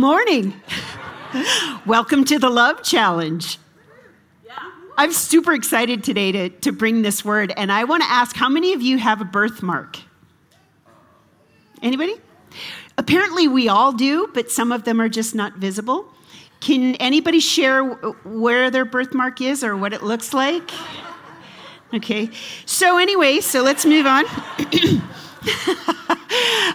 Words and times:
morning. 0.00 0.54
Welcome 1.84 2.24
to 2.24 2.38
the 2.38 2.48
Love 2.48 2.82
Challenge. 2.82 3.58
I'm 4.96 5.12
super 5.12 5.52
excited 5.52 6.02
today 6.02 6.32
to, 6.32 6.48
to 6.48 6.72
bring 6.72 7.02
this 7.02 7.22
word, 7.22 7.52
and 7.54 7.70
I 7.70 7.84
want 7.84 8.02
to 8.02 8.08
ask 8.08 8.34
how 8.34 8.48
many 8.48 8.72
of 8.72 8.80
you 8.80 8.96
have 8.96 9.20
a 9.20 9.26
birthmark? 9.26 9.98
Anybody? 11.82 12.14
Apparently, 12.96 13.46
we 13.46 13.68
all 13.68 13.92
do, 13.92 14.30
but 14.32 14.50
some 14.50 14.72
of 14.72 14.84
them 14.84 15.02
are 15.02 15.08
just 15.10 15.34
not 15.34 15.58
visible. 15.58 16.08
Can 16.60 16.94
anybody 16.94 17.38
share 17.38 17.84
where 17.84 18.70
their 18.70 18.86
birthmark 18.86 19.42
is 19.42 19.62
or 19.62 19.76
what 19.76 19.92
it 19.92 20.02
looks 20.02 20.32
like? 20.32 20.70
Okay, 21.92 22.30
so 22.64 22.96
anyway, 22.96 23.40
so 23.40 23.62
let's 23.62 23.84
move 23.84 24.06
on. 24.06 24.24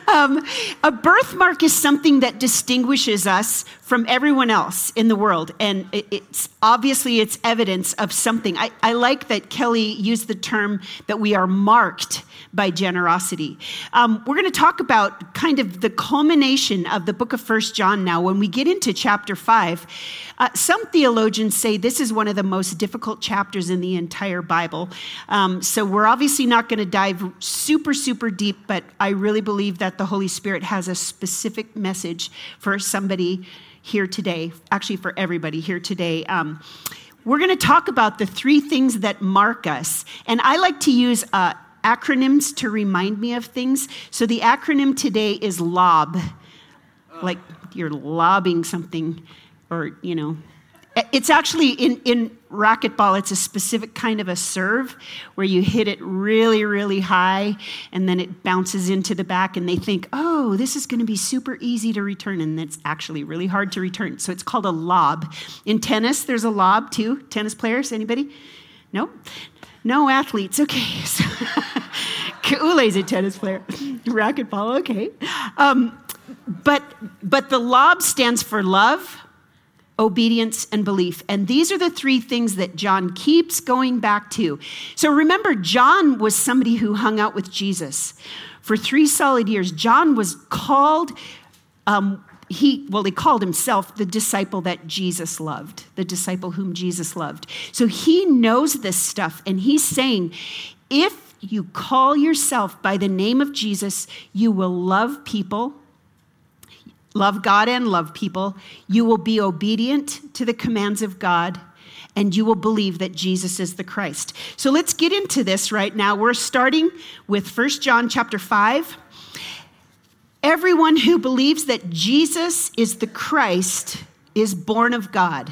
um, 0.08 0.44
a 0.84 0.92
birthmark 0.92 1.64
is 1.64 1.74
something 1.74 2.22
that 2.22 2.40
distinguishes 2.40 3.28
us 3.28 3.66
from 3.82 4.06
everyone 4.08 4.50
else 4.50 4.92
in 4.96 5.08
the 5.08 5.16
world, 5.16 5.52
and 5.60 5.88
it's 5.92 6.50
obviously 6.62 7.20
it's 7.20 7.38
evidence 7.44 7.94
of 7.94 8.12
something. 8.12 8.58
I, 8.58 8.72
I 8.82 8.94
like 8.94 9.28
that 9.28 9.50
Kelly 9.50 9.94
used 9.94 10.28
the 10.28 10.36
term 10.36 10.82
that 11.08 11.20
we 11.20 11.36
are 11.36 11.46
marked 11.46 12.24
by 12.54 12.72
generosity. 12.72 13.60
Um, 13.94 14.24
we're 14.26 14.36
going 14.36 14.52
to 14.52 14.60
talk 14.60 14.80
about 14.80 15.34
kind 15.34 15.60
of 15.60 15.82
the 15.82 15.90
culmination 15.90 16.88
of 16.88 17.06
the 17.06 17.14
book 17.14 17.34
of 17.34 17.42
First 17.42 17.76
John 17.76 18.04
now. 18.04 18.22
When 18.22 18.40
we 18.40 18.48
get 18.48 18.68
into 18.68 18.94
chapter 18.94 19.36
five, 19.36 19.86
uh, 20.38 20.50
some 20.54 20.86
theologians 20.88 21.56
say 21.56 21.78
this 21.78 22.00
is 22.00 22.12
one 22.12 22.28
of 22.28 22.36
the 22.36 22.44
most 22.44 22.78
difficult 22.78 23.22
chapters 23.22 23.70
in 23.70 23.82
the 23.82 23.96
entire 23.96 24.42
Bible. 24.42 24.90
Um, 25.30 25.62
so 25.62 25.86
we're 25.86 26.06
obviously 26.06 26.46
not 26.46 26.70
going 26.70 26.80
to 26.80 26.86
dive 26.86 27.24
super, 27.40 27.94
super 27.94 28.30
deep, 28.30 28.68
but 28.68 28.84
I 29.00 29.10
really 29.10 29.42
believe 29.42 29.78
that 29.80 29.98
the 29.98 30.06
Holy 30.06 30.28
Spirit 30.28 30.64
has 30.64 30.88
a 30.88 30.96
specific 30.96 31.76
message 31.76 32.32
for 32.60 32.78
somebody 32.80 33.48
here 33.82 34.08
today, 34.08 34.52
actually, 34.72 34.98
for 34.98 35.14
everybody 35.16 35.60
here 35.60 35.80
today. 35.80 36.26
Um, 36.26 36.62
we're 37.24 37.40
going 37.40 37.50
to 37.50 37.56
talk 37.56 37.88
about 37.88 38.18
the 38.18 38.26
three 38.26 38.60
things 38.60 39.00
that 39.00 39.22
mark 39.22 39.68
us. 39.68 40.06
And 40.28 40.42
I 40.42 40.58
like 40.58 40.80
to 40.82 40.92
use 40.92 41.26
uh, 41.34 41.54
acronyms 41.84 42.56
to 42.58 42.70
remind 42.70 43.20
me 43.20 43.34
of 43.34 43.46
things. 43.46 43.88
So 44.12 44.26
the 44.26 44.40
acronym 44.40 44.98
today 44.98 45.34
is 45.34 45.62
LOB, 45.62 46.18
like 47.22 47.38
you're 47.74 47.90
lobbing 47.92 48.64
something, 48.64 49.26
or, 49.70 49.98
you 50.02 50.16
know, 50.16 50.38
it's 51.12 51.30
actually 51.30 51.72
in, 51.72 52.00
in 52.06 52.38
racquetball, 52.50 53.20
it's 53.20 53.32
a 53.32 53.36
specific 53.36 53.96
kind 53.96 54.22
of 54.22 54.30
a 54.30 54.36
serve 54.36 54.96
where 55.36 55.46
you 55.46 55.62
hit 55.62 55.90
it 55.90 56.02
really, 56.02 56.64
really 56.64 57.02
high 57.02 57.58
and 57.92 58.08
then 58.08 58.20
it 58.20 58.44
bounces 58.44 58.90
into 58.90 59.14
the 59.14 59.26
back 59.26 59.58
and 59.58 59.68
they 59.68 59.76
think, 59.76 60.08
oh, 60.14 60.56
this 60.56 60.76
is 60.78 60.86
going 60.86 61.02
to 61.02 61.06
be 61.06 61.18
super 61.18 61.58
easy 61.60 61.92
to 61.92 62.02
return. 62.02 62.40
And 62.40 62.58
it's 62.60 62.80
actually 62.86 63.26
really 63.26 63.48
hard 63.48 63.74
to 63.74 63.82
return. 63.82 64.20
So 64.20 64.32
it's 64.32 64.44
called 64.44 64.66
a 64.66 64.72
lob. 64.72 65.34
In 65.66 65.82
tennis, 65.82 66.24
there's 66.24 66.46
a 66.46 66.50
lob 66.50 66.92
too. 66.92 67.24
Tennis 67.24 67.54
players, 67.54 67.92
anybody? 67.92 68.32
No? 68.94 69.10
No 69.84 70.10
athletes. 70.10 70.60
Okay. 70.60 70.80
So 72.46 72.58
Ule's 72.64 72.96
a 72.96 73.02
tennis 73.02 73.38
player. 73.40 73.60
Racquetball, 74.06 74.80
okay. 74.80 75.10
Um, 75.58 75.98
but, 76.48 76.84
but 77.24 77.50
the 77.50 77.58
lob 77.58 78.04
stands 78.04 78.44
for 78.44 78.62
love 78.62 79.25
obedience, 79.98 80.68
and 80.72 80.84
belief. 80.84 81.24
And 81.30 81.48
these 81.48 81.72
are 81.72 81.78
the 81.78 81.90
three 81.90 82.20
things 82.20 82.56
that 82.58 82.76
John 82.76 83.14
keeps 83.14 83.60
going 83.60 84.00
back 84.00 84.30
to. 84.32 84.60
So 84.96 85.10
remember, 85.10 85.56
John 85.56 86.18
was 86.18 86.36
somebody 86.36 86.76
who 86.76 86.96
hung 86.96 87.20
out 87.20 87.34
with 87.34 87.52
Jesus 87.52 88.14
for 88.62 88.76
three 88.76 89.08
solid 89.08 89.48
years. 89.48 89.72
John 89.72 90.16
was 90.16 90.36
called. 90.50 91.12
Um, 91.88 92.26
he 92.48 92.86
well 92.92 93.04
he 93.04 93.12
called 93.12 93.42
himself 93.42 93.96
the 93.96 94.06
disciple 94.06 94.62
that 94.62 94.86
jesus 94.86 95.40
loved 95.40 95.86
the 95.96 96.06
disciple 96.06 96.52
whom 96.52 96.76
jesus 96.76 97.16
loved 97.16 97.48
so 97.72 97.88
he 97.88 98.24
knows 98.26 98.82
this 98.82 98.96
stuff 98.96 99.42
and 99.48 99.62
he's 99.62 99.84
saying 99.84 100.32
if 100.92 101.34
you 101.40 101.64
call 101.64 102.16
yourself 102.16 102.80
by 102.84 102.98
the 102.98 103.08
name 103.08 103.42
of 103.42 103.52
jesus 103.52 104.06
you 104.32 104.52
will 104.52 104.70
love 104.70 105.26
people 105.26 105.74
love 107.16 107.42
God 107.42 107.68
and 107.68 107.88
love 107.88 108.14
people, 108.14 108.56
you 108.88 109.04
will 109.04 109.18
be 109.18 109.42
obedient 109.42 110.34
to 110.36 110.46
the 110.46 110.54
commands 110.54 111.02
of 111.02 111.18
God, 111.18 111.60
and 112.16 112.36
you 112.36 112.46
will 112.46 112.56
believe 112.56 113.00
that 113.00 113.14
Jesus 113.14 113.60
is 113.60 113.76
the 113.76 113.84
Christ. 113.84 114.36
So 114.58 114.70
let's 114.70 114.94
get 114.94 115.12
into 115.12 115.44
this 115.44 115.72
right 115.72 115.96
now. 115.96 116.16
We're 116.16 116.36
starting 116.36 116.92
with 117.28 117.48
First 117.48 117.82
John 117.82 118.08
chapter 118.10 118.38
5. 118.38 118.98
Everyone 120.44 120.98
who 120.98 121.18
believes 121.18 121.66
that 121.66 121.90
Jesus 121.90 122.72
is 122.78 122.98
the 122.98 123.08
Christ 123.08 124.04
is 124.36 124.54
born 124.54 124.94
of 124.94 125.12
God. 125.12 125.52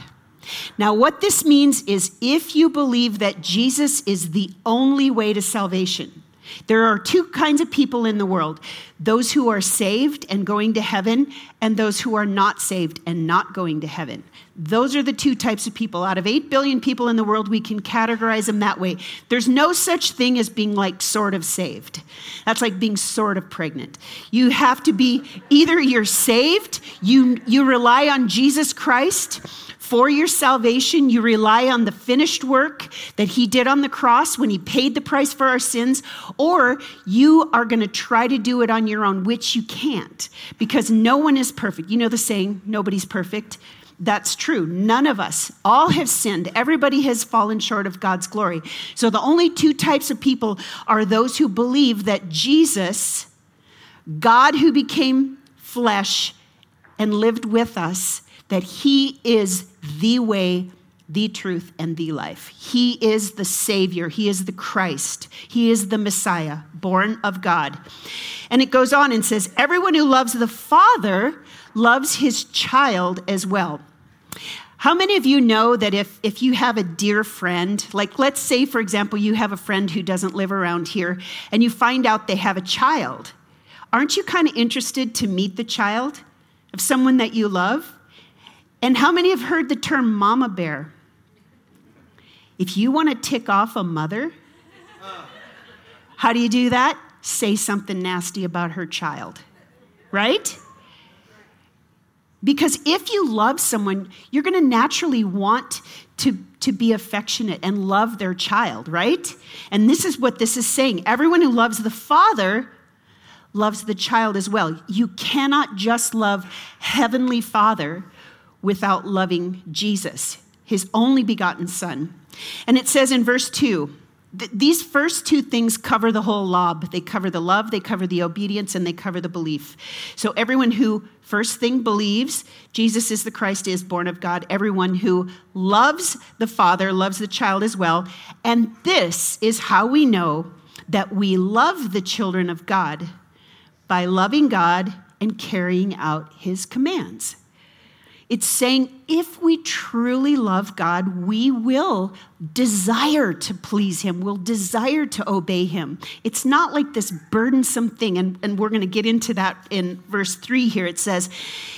Now, 0.78 0.94
what 0.94 1.22
this 1.22 1.46
means 1.46 1.84
is 1.84 2.16
if 2.22 2.56
you 2.56 2.70
believe 2.70 3.20
that 3.20 3.42
Jesus 3.42 4.02
is 4.02 4.32
the 4.32 4.52
only 4.66 5.10
way 5.10 5.34
to 5.34 5.42
salvation, 5.42 6.24
there 6.68 6.84
are 6.86 6.98
two 6.98 7.26
kinds 7.26 7.62
of 7.62 7.70
people 7.72 8.06
in 8.06 8.18
the 8.18 8.26
world 8.26 8.60
those 9.00 9.34
who 9.34 9.50
are 9.50 9.62
saved 9.62 10.26
and 10.30 10.46
going 10.46 10.74
to 10.74 10.82
heaven, 10.82 11.32
and 11.60 11.76
those 11.76 12.02
who 12.02 12.16
are 12.16 12.26
not 12.26 12.62
saved 12.62 13.02
and 13.06 13.28
not 13.28 13.54
going 13.54 13.82
to 13.82 13.88
heaven. 13.88 14.24
Those 14.56 14.96
are 14.96 15.02
the 15.02 15.14
two 15.14 15.34
types 15.34 15.66
of 15.66 15.74
people. 15.74 16.04
Out 16.04 16.20
of 16.20 16.28
8 16.28 16.50
billion 16.50 16.80
people 16.80 17.08
in 17.08 17.16
the 17.16 17.24
world, 17.24 17.48
we 17.48 17.60
can 17.60 17.82
categorize 17.82 18.46
them 18.46 18.60
that 18.60 18.80
way. 18.80 18.98
There's 19.30 19.48
no 19.48 19.74
such 19.74 20.12
thing 20.12 20.38
as 20.38 20.48
being 20.48 20.76
like 20.76 21.02
sort 21.02 21.34
of 21.34 21.44
saved. 21.44 22.04
That's 22.46 22.62
like 22.62 22.80
being 22.80 22.96
sort 22.96 23.38
of 23.38 23.50
pregnant. 23.50 23.98
You 24.30 24.52
have 24.52 24.84
to 24.84 24.94
be 24.94 25.24
either 25.50 25.80
you're 25.80 26.06
saved, 26.06 26.82
you, 27.02 27.40
you 27.48 27.66
rely 27.66 28.08
on 28.08 28.28
Jesus 28.28 28.74
Christ 28.74 29.42
for 29.80 30.08
your 30.08 30.28
salvation, 30.28 31.10
you 31.10 31.22
rely 31.22 31.68
on 31.68 31.86
the 31.86 31.92
finished 31.92 32.44
work 32.44 32.88
that 33.16 33.28
He 33.28 33.48
did 33.48 33.68
on 33.68 33.82
the 33.82 33.90
cross 33.90 34.38
when 34.38 34.52
He 34.52 34.60
paid 34.60 34.94
the 34.94 35.02
price 35.02 35.34
for 35.34 35.48
our 35.48 35.60
sins, 35.60 36.04
or 36.38 36.80
you 37.06 37.50
are 37.54 37.66
going 37.66 37.80
to 37.80 37.88
try 37.88 38.28
to 38.28 38.38
do 38.38 38.62
it 38.62 38.70
on 38.70 38.88
your 38.88 39.04
own, 39.04 39.24
which 39.24 39.56
you 39.56 39.64
can't 39.64 40.30
because 40.58 40.92
no 40.92 41.18
one 41.18 41.38
is 41.38 41.52
perfect. 41.52 41.90
You 41.90 41.98
know 41.98 42.08
the 42.08 42.18
saying, 42.20 42.62
nobody's 42.66 43.06
perfect. 43.06 43.58
That's 44.00 44.36
true. 44.36 44.66
None 44.66 45.08
of 45.08 45.20
us, 45.20 45.52
all 45.64 45.90
have 45.90 46.10
sinned. 46.10 46.52
Everybody 46.56 47.02
has 47.02 47.24
fallen 47.24 47.60
short 47.60 47.88
of 47.88 48.00
God's 48.00 48.28
glory. 48.28 48.62
So 48.96 49.10
the 49.10 49.22
only 49.22 49.50
two 49.50 49.74
types 49.74 50.12
of 50.12 50.20
people 50.20 50.60
are 50.88 51.06
those 51.06 51.38
who 51.38 51.48
believe 51.48 52.06
that 52.06 52.30
Jesus, 52.30 53.28
God 54.20 54.56
who 54.56 54.72
became 54.72 55.38
flesh 55.58 56.34
and 57.00 57.14
lived 57.14 57.46
with 57.46 57.78
us, 57.78 58.22
that 58.50 58.64
He 58.64 59.20
is 59.24 59.68
the 60.00 60.20
way, 60.20 60.70
the 61.10 61.28
truth, 61.28 61.74
and 61.78 61.98
the 61.98 62.12
life. 62.12 62.48
He 62.48 62.94
is 62.94 63.34
the 63.34 63.46
Savior. 63.46 64.10
He 64.10 64.30
is 64.30 64.46
the 64.46 64.52
Christ. 64.52 65.28
He 65.48 65.70
is 65.70 65.90
the 65.90 65.98
Messiah, 65.98 66.60
born 66.74 67.20
of 67.24 67.42
God. 67.42 67.78
And 68.50 68.62
it 68.62 68.72
goes 68.72 68.94
on 68.94 69.12
and 69.12 69.24
says, 69.24 69.54
Everyone 69.58 69.94
who 69.94 70.06
loves 70.06 70.34
the 70.34 70.48
Father 70.48 71.44
loves 71.76 72.16
his 72.16 72.46
child 72.46 73.24
as 73.28 73.46
well. 73.46 73.82
How 74.78 74.94
many 74.94 75.16
of 75.16 75.26
you 75.26 75.40
know 75.40 75.78
that 75.78 75.94
if, 75.94 76.20
if 76.24 76.42
you 76.42 76.54
have 76.54 76.78
a 76.78 76.84
dear 76.84 77.24
friend, 77.24 77.86
like 77.94 78.20
let's 78.20 78.42
say, 78.42 78.66
for 78.66 78.82
example, 78.82 79.18
you 79.18 79.34
have 79.34 79.54
a 79.54 79.58
friend 79.58 79.90
who 79.90 80.04
doesn't 80.04 80.36
live 80.36 80.52
around 80.52 80.90
here 80.90 81.20
and 81.52 81.64
you 81.64 81.70
find 81.70 82.06
out 82.06 82.28
they 82.28 82.36
have 82.36 82.58
a 82.58 82.62
child, 82.62 83.32
aren't 83.94 84.18
you 84.18 84.24
kind 84.24 84.48
of 84.48 84.56
interested 84.58 85.16
to 85.16 85.28
meet 85.28 85.56
the 85.56 85.64
child 85.64 86.20
of 86.74 86.82
someone 86.82 87.18
that 87.18 87.34
you 87.34 87.48
love? 87.48 87.94
And 88.82 88.98
how 88.98 89.14
many 89.14 89.30
have 89.30 89.44
heard 89.44 89.70
the 89.70 89.78
term 89.78 90.14
mama 90.14 90.50
bear? 90.50 90.92
If 92.64 92.78
you 92.78 92.92
want 92.92 93.10
to 93.10 93.16
tick 93.16 93.50
off 93.50 93.76
a 93.76 93.84
mother, 93.84 94.32
how 96.16 96.32
do 96.32 96.40
you 96.40 96.48
do 96.48 96.70
that? 96.70 96.98
Say 97.22 97.58
something 97.58 98.02
nasty 98.02 98.46
about 98.46 98.72
her 98.72 98.86
child, 98.86 99.42
right? 100.12 100.58
Because 102.42 102.80
if 102.86 103.12
you 103.12 103.30
love 103.30 103.60
someone, 103.60 104.10
you're 104.32 104.44
going 104.44 104.54
to 104.54 104.66
naturally 104.66 105.26
want 105.26 105.82
to, 106.20 106.38
to 106.62 106.72
be 106.72 106.94
affectionate 106.94 107.60
and 107.64 107.90
love 107.90 108.18
their 108.18 108.34
child, 108.34 108.88
right? 108.88 109.36
And 109.70 109.90
this 109.90 110.06
is 110.06 110.18
what 110.18 110.40
this 110.40 110.56
is 110.56 110.66
saying. 110.66 111.06
Everyone 111.06 111.42
who 111.42 111.52
loves 111.52 111.84
the 111.84 111.90
Father 111.90 112.70
loves 113.52 113.84
the 113.84 113.94
child 113.94 114.38
as 114.38 114.50
well. 114.50 114.82
You 114.88 115.10
cannot 115.10 115.76
just 115.76 116.16
love 116.16 116.46
Heavenly 116.80 117.42
Father 117.42 118.06
without 118.62 119.06
loving 119.06 119.64
Jesus, 119.70 120.38
his 120.64 120.90
only 120.94 121.24
begotten 121.24 121.68
Son. 121.68 122.14
And 122.68 122.78
it 122.78 122.88
says 122.88 123.12
in 123.12 123.24
verse 123.24 123.50
2 123.50 123.96
these 124.34 124.82
first 124.82 125.28
two 125.28 125.44
things 125.44 125.78
cover 125.78 126.12
the 126.12 126.24
whole 126.24 126.46
lob. 126.46 126.92
They 126.92 127.02
cover 127.02 127.30
the 127.30 127.40
love, 127.40 127.70
they 127.70 127.80
cover 127.80 128.08
the 128.08 128.24
obedience, 128.24 128.74
and 128.74 128.86
they 128.86 128.94
cover 128.94 129.22
the 129.22 129.30
belief. 129.30 129.78
So, 130.16 130.32
everyone 130.32 130.72
who 130.72 131.08
first 131.22 131.60
thing 131.60 131.84
believes 131.84 132.44
Jesus 132.74 133.12
is 133.12 133.24
the 133.24 133.32
Christ 133.32 133.68
is 133.68 133.84
born 133.84 134.08
of 134.08 134.20
God, 134.20 134.48
everyone 134.50 134.96
who 134.96 135.30
loves 135.54 136.18
the 136.40 136.48
Father 136.48 136.92
loves 136.92 137.20
the 137.20 137.28
child 137.28 137.62
as 137.62 137.78
well. 137.78 138.08
And 138.44 138.76
this 138.84 139.38
is 139.40 139.60
how 139.60 139.86
we 139.86 140.04
know 140.04 140.52
that 140.90 141.14
we 141.14 141.38
love 141.38 141.94
the 141.94 142.02
children 142.02 142.50
of 142.50 142.66
God 142.66 143.08
by 143.88 144.06
loving 144.06 144.50
God 144.50 144.92
and 145.22 145.38
carrying 145.38 145.94
out 145.96 146.34
his 146.40 146.66
commands. 146.66 147.36
It's 148.30 148.48
saying 148.48 148.90
if 149.08 149.42
we 149.42 149.62
truly 149.62 150.36
love 150.36 150.76
God, 150.76 151.26
we 151.26 151.52
will 151.52 152.14
desire 152.54 153.34
to 153.34 153.54
please 153.54 154.02
Him, 154.02 154.22
we'll 154.22 154.38
desire 154.38 155.06
to 155.06 155.30
obey 155.30 155.66
Him. 155.66 156.00
It's 156.24 156.46
not 156.46 156.74
like 156.74 156.94
this 156.94 157.12
burdensome 157.12 157.90
thing, 157.90 158.18
and, 158.18 158.40
and 158.42 158.58
we're 158.58 158.70
going 158.70 158.82
to 158.82 158.88
get 158.88 159.06
into 159.06 159.34
that 159.36 159.68
in 159.70 160.02
verse 160.08 160.36
3 160.36 160.70
here. 160.70 160.86
It 160.86 161.00
says, 161.00 161.30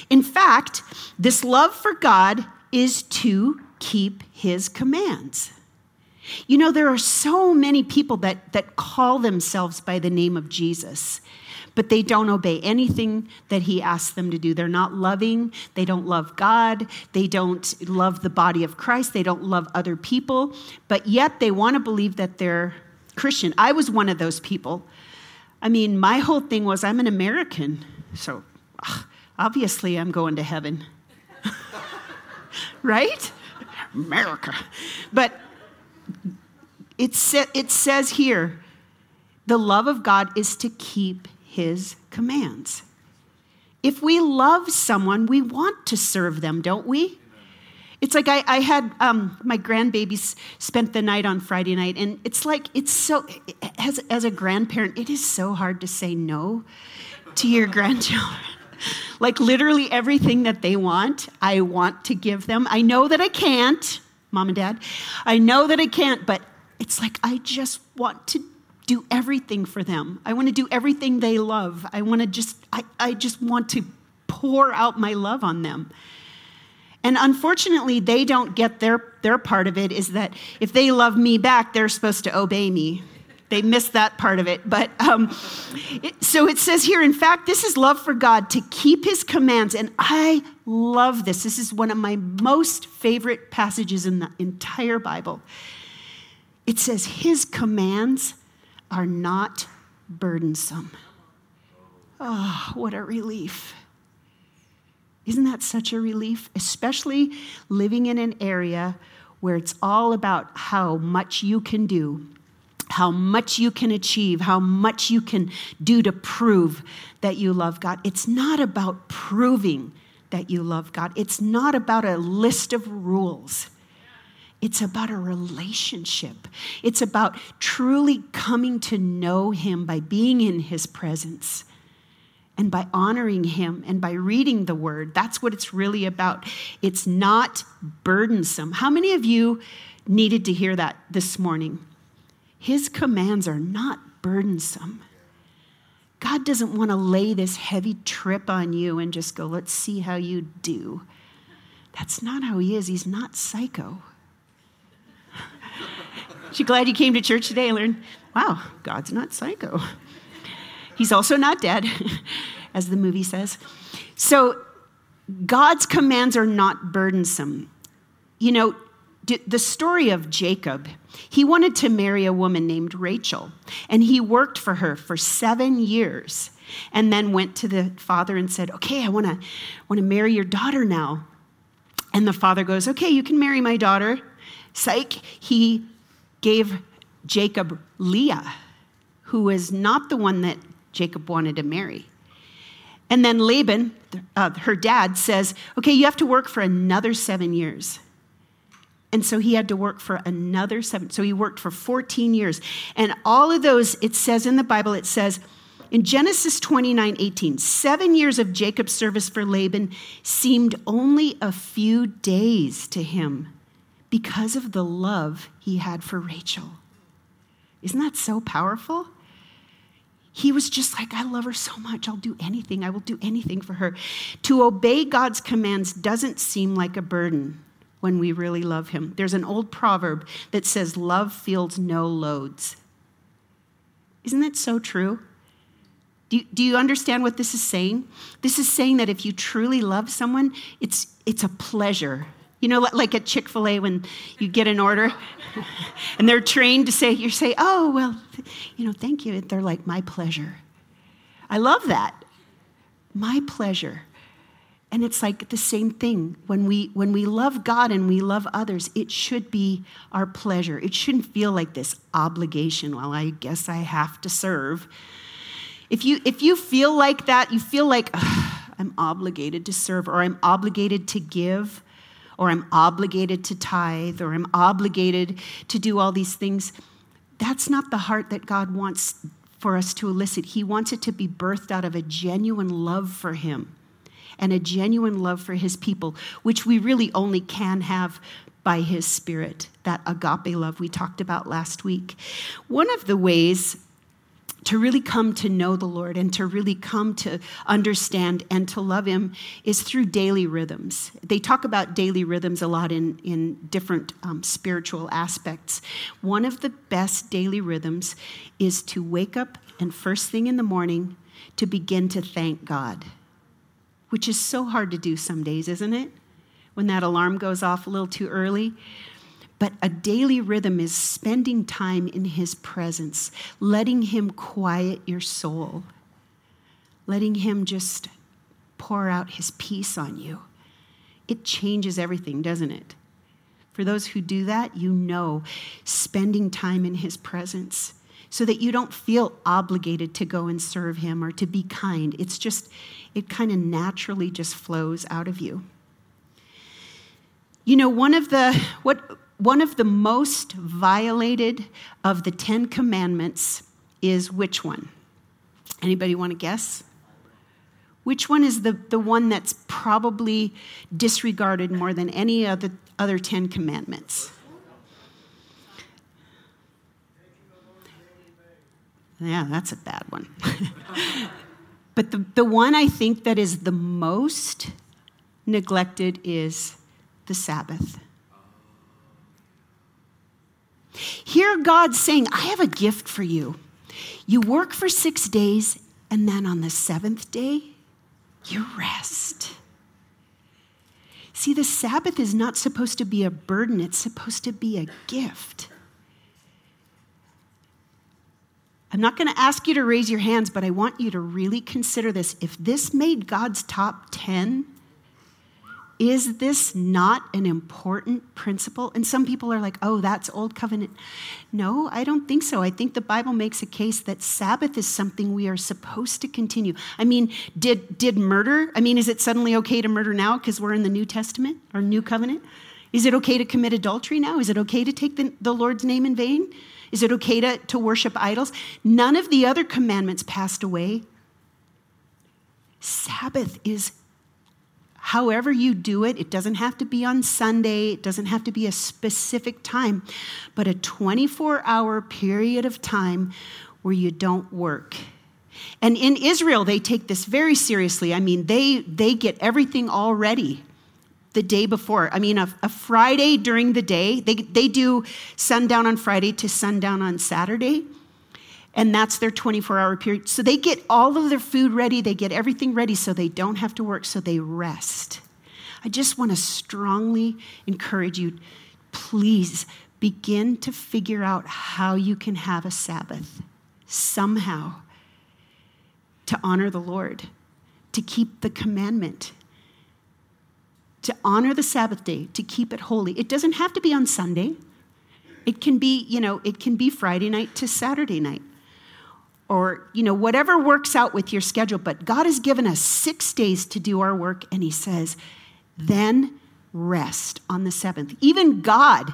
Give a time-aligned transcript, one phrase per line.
[0.10, 0.84] In fact,
[1.18, 5.52] this love for God is to keep His commands.
[6.48, 10.50] You know, there are so many people that, that call themselves by the name of
[10.50, 11.22] Jesus
[11.76, 14.54] but they don't obey anything that he asks them to do.
[14.54, 15.54] They're not loving.
[15.76, 16.88] They don't love God.
[17.12, 19.14] They don't love the body of Christ.
[19.14, 20.56] They don't love other people,
[20.88, 22.74] but yet they want to believe that they're
[23.16, 23.54] Christian.
[23.58, 24.86] I was one of those people.
[25.62, 28.44] I mean, my whole thing was I'm an American, so
[29.38, 30.86] obviously I'm going to heaven.
[32.84, 33.32] right?
[33.94, 34.54] America.
[35.12, 35.34] But
[36.98, 38.60] it, sa- it says here
[39.48, 42.82] the love of God is to keep his commands.
[43.82, 47.18] If we love someone, we want to serve them, don't we?
[48.02, 52.20] It's like I, I had um, my grandbabies spent the night on Friday night, and
[52.26, 53.26] it's like, it's so,
[53.80, 56.66] as, as a grandparent, it is so hard to say no
[57.36, 58.36] to your grandchildren.
[59.22, 62.68] like literally everything that they want, I want to give them.
[62.70, 64.80] I know that I can't, mom and dad.
[65.26, 66.42] I know that I can't, but
[66.80, 68.44] it's like I just want to
[68.86, 70.22] do everything for them.
[70.26, 71.86] I want to do everything they love.
[71.92, 73.84] I want to just, I, I just want to
[74.28, 75.92] pour out my love on them.
[77.04, 81.16] And unfortunately, they don't get their, their part of it is that if they love
[81.18, 83.04] me back, they're supposed to obey me.
[83.50, 84.68] They miss that part of it.
[84.68, 85.30] But um,
[86.02, 89.24] it, so it says here, in fact, this is love for God to keep his
[89.24, 89.76] commands.
[89.76, 91.44] And I love this.
[91.44, 95.42] This is one of my most favorite passages in the entire Bible.
[96.66, 98.34] It says, his commands
[98.96, 99.68] are not
[100.10, 100.92] burdensome.
[102.20, 103.74] Oh, what a relief.
[105.26, 106.50] Isn't that such a relief?
[106.56, 107.32] Especially
[107.68, 108.96] living in an area
[109.42, 112.26] where it's all about how much you can do,
[112.92, 115.52] how much you can achieve, how much you can
[115.84, 116.82] do to prove
[117.20, 118.00] that you love God.
[118.06, 119.92] It's not about proving
[120.30, 123.70] that you love God, it's not about a list of rules.
[124.62, 126.48] It's about a relationship.
[126.82, 131.66] It's about truly coming to know Him by being in His presence
[132.58, 135.14] and by honoring Him and by reading the Word.
[135.14, 136.46] That's what it's really about.
[136.82, 137.64] It's not
[138.04, 138.74] burdensome.
[138.74, 139.62] How many of you
[140.08, 141.86] needed to hear that this morning?
[142.58, 145.04] His commands are not burdensome.
[146.20, 150.00] God doesn't want to lay this heavy trip on you and just go, let's see
[150.00, 151.02] how you do.
[151.94, 152.88] That's not how He is.
[152.88, 154.02] He's not psycho.
[156.56, 159.82] She glad you came to church today and learned, wow, God's not psycho.
[160.98, 161.86] He's also not dead,
[162.74, 163.58] as the movie says.
[164.16, 164.62] So
[165.46, 167.70] God's commands are not burdensome.
[168.40, 168.76] You know,
[169.46, 170.88] the story of Jacob,
[171.30, 173.52] he wanted to marry a woman named Rachel,
[173.90, 176.52] and he worked for her for seven years
[176.94, 179.40] and then went to the father and said, Okay, I wanna,
[179.90, 181.28] wanna marry your daughter now.
[182.14, 184.22] And the father goes, Okay, you can marry my daughter.
[184.72, 185.12] Psych.
[185.12, 185.86] He
[186.46, 186.78] gave
[187.26, 188.54] Jacob Leah,
[189.24, 190.60] who was not the one that
[190.92, 192.06] Jacob wanted to marry.
[193.10, 193.96] And then Laban,
[194.36, 197.98] uh, her dad, says, Okay, you have to work for another seven years.
[199.12, 201.10] And so he had to work for another seven.
[201.10, 202.62] So he worked for 14 years.
[202.96, 205.40] And all of those, it says in the Bible, it says
[205.90, 212.06] in Genesis 29 18, seven years of Jacob's service for Laban seemed only a few
[212.06, 213.55] days to him
[214.16, 216.72] because of the love he had for Rachel.
[217.82, 219.08] Isn't that so powerful?
[220.32, 222.08] He was just like, I love her so much.
[222.08, 222.86] I'll do anything.
[222.86, 223.94] I will do anything for her.
[224.44, 227.62] To obey God's commands doesn't seem like a burden
[228.00, 229.12] when we really love him.
[229.18, 232.78] There's an old proverb that says, Love feels no loads.
[234.24, 235.20] Isn't that so true?
[236.30, 238.08] Do you, do you understand what this is saying?
[238.42, 242.28] This is saying that if you truly love someone, it's, it's a pleasure
[242.66, 244.04] you know, like at Chick fil A when
[244.40, 245.14] you get an order
[246.18, 248.20] and they're trained to say, you say, oh, well,
[248.76, 249.40] you know, thank you.
[249.40, 250.56] They're like, my pleasure.
[251.48, 252.26] I love that.
[253.14, 254.02] My pleasure.
[254.92, 256.38] And it's like the same thing.
[256.48, 260.80] When we, when we love God and we love others, it should be our pleasure.
[260.80, 262.96] It shouldn't feel like this obligation.
[262.96, 264.88] Well, I guess I have to serve.
[265.92, 268.10] If you, if you feel like that, you feel like,
[268.80, 271.84] I'm obligated to serve or I'm obligated to give,
[272.38, 275.40] or I'm obligated to tithe, or I'm obligated
[275.70, 276.74] to do all these things.
[277.38, 279.26] That's not the heart that God wants
[279.60, 280.46] for us to elicit.
[280.46, 283.76] He wants it to be birthed out of a genuine love for Him
[284.40, 288.20] and a genuine love for his people, which we really only can have
[288.64, 292.16] by his spirit, that agape love we talked about last week.
[292.68, 293.78] One of the ways
[294.66, 298.82] to really come to know the Lord and to really come to understand and to
[298.82, 301.12] love Him is through daily rhythms.
[301.24, 305.82] They talk about daily rhythms a lot in, in different um, spiritual aspects.
[306.22, 308.16] One of the best daily rhythms
[308.60, 311.16] is to wake up and first thing in the morning
[311.58, 313.06] to begin to thank God,
[314.10, 316.12] which is so hard to do some days, isn't it?
[316.74, 318.74] When that alarm goes off a little too early.
[319.58, 325.84] But a daily rhythm is spending time in His presence, letting Him quiet your soul,
[327.08, 328.10] letting Him just
[328.78, 330.42] pour out His peace on you.
[331.28, 332.96] It changes everything, doesn't it?
[333.72, 335.44] For those who do that, you know
[335.84, 337.94] spending time in His presence
[338.30, 342.16] so that you don't feel obligated to go and serve Him or to be kind.
[342.20, 342.70] It's just,
[343.14, 345.64] it kind of naturally just flows out of you.
[347.64, 351.66] You know, one of the, what, one of the most violated
[352.04, 353.64] of the Ten Commandments
[354.02, 354.90] is which one?
[355.82, 356.84] Anybody want to guess?
[358.04, 360.54] Which one is the, the one that's probably
[360.96, 364.32] disregarded more than any other, other Ten Commandments?
[369.20, 370.28] Yeah, that's a bad one.
[371.96, 374.72] but the, the one I think that is the most
[375.46, 376.76] neglected is
[377.26, 377.98] the Sabbath.
[380.96, 383.56] Hear God saying, I have a gift for you.
[384.26, 387.62] You work for six days, and then on the seventh day,
[388.46, 389.54] you rest.
[391.34, 394.88] See, the Sabbath is not supposed to be a burden, it's supposed to be a
[395.08, 395.68] gift.
[398.92, 401.20] I'm not going to ask you to raise your hands, but I want you to
[401.20, 402.38] really consider this.
[402.40, 404.66] If this made God's top 10,
[405.98, 408.92] is this not an important principle?
[408.94, 410.92] And some people are like, oh, that's old covenant.
[411.54, 412.62] No, I don't think so.
[412.62, 416.28] I think the Bible makes a case that Sabbath is something we are supposed to
[416.28, 416.74] continue.
[416.98, 420.60] I mean, did, did murder, I mean, is it suddenly okay to murder now because
[420.60, 422.44] we're in the New Testament or New Covenant?
[422.92, 424.40] Is it okay to commit adultery now?
[424.40, 426.52] Is it okay to take the, the Lord's name in vain?
[426.92, 428.52] Is it okay to, to worship idols?
[428.84, 431.04] None of the other commandments passed away.
[432.80, 433.94] Sabbath is
[435.06, 438.52] however you do it, it doesn't have to be on Sunday, it doesn't have to
[438.52, 440.02] be a specific time,
[440.56, 443.32] but a 24 hour period of time
[443.84, 444.96] where you don't work.
[445.80, 448.16] And in Israel, they take this very seriously.
[448.16, 450.64] I mean, they, they get everything all ready
[451.34, 452.10] the day before.
[452.12, 455.04] I mean, a, a, Friday during the day, they, they do
[455.36, 457.86] sundown on Friday to sundown on Saturday
[458.76, 460.28] and that's their 24 hour period.
[460.28, 463.56] So they get all of their food ready, they get everything ready so they don't
[463.56, 465.22] have to work, so they rest.
[465.84, 468.38] I just want to strongly encourage you
[468.92, 469.66] please
[470.00, 473.42] begin to figure out how you can have a Sabbath
[473.86, 474.76] somehow
[476.26, 477.24] to honor the Lord,
[477.92, 479.32] to keep the commandment,
[481.04, 483.14] to honor the Sabbath day, to keep it holy.
[483.14, 484.56] It doesn't have to be on Sunday.
[485.46, 488.42] It can be, you know, it can be Friday night to Saturday night
[489.48, 493.32] or you know whatever works out with your schedule but god has given us six
[493.34, 495.16] days to do our work and he says
[495.78, 496.40] then
[496.76, 498.16] rest on the seventh.
[498.22, 499.14] Even god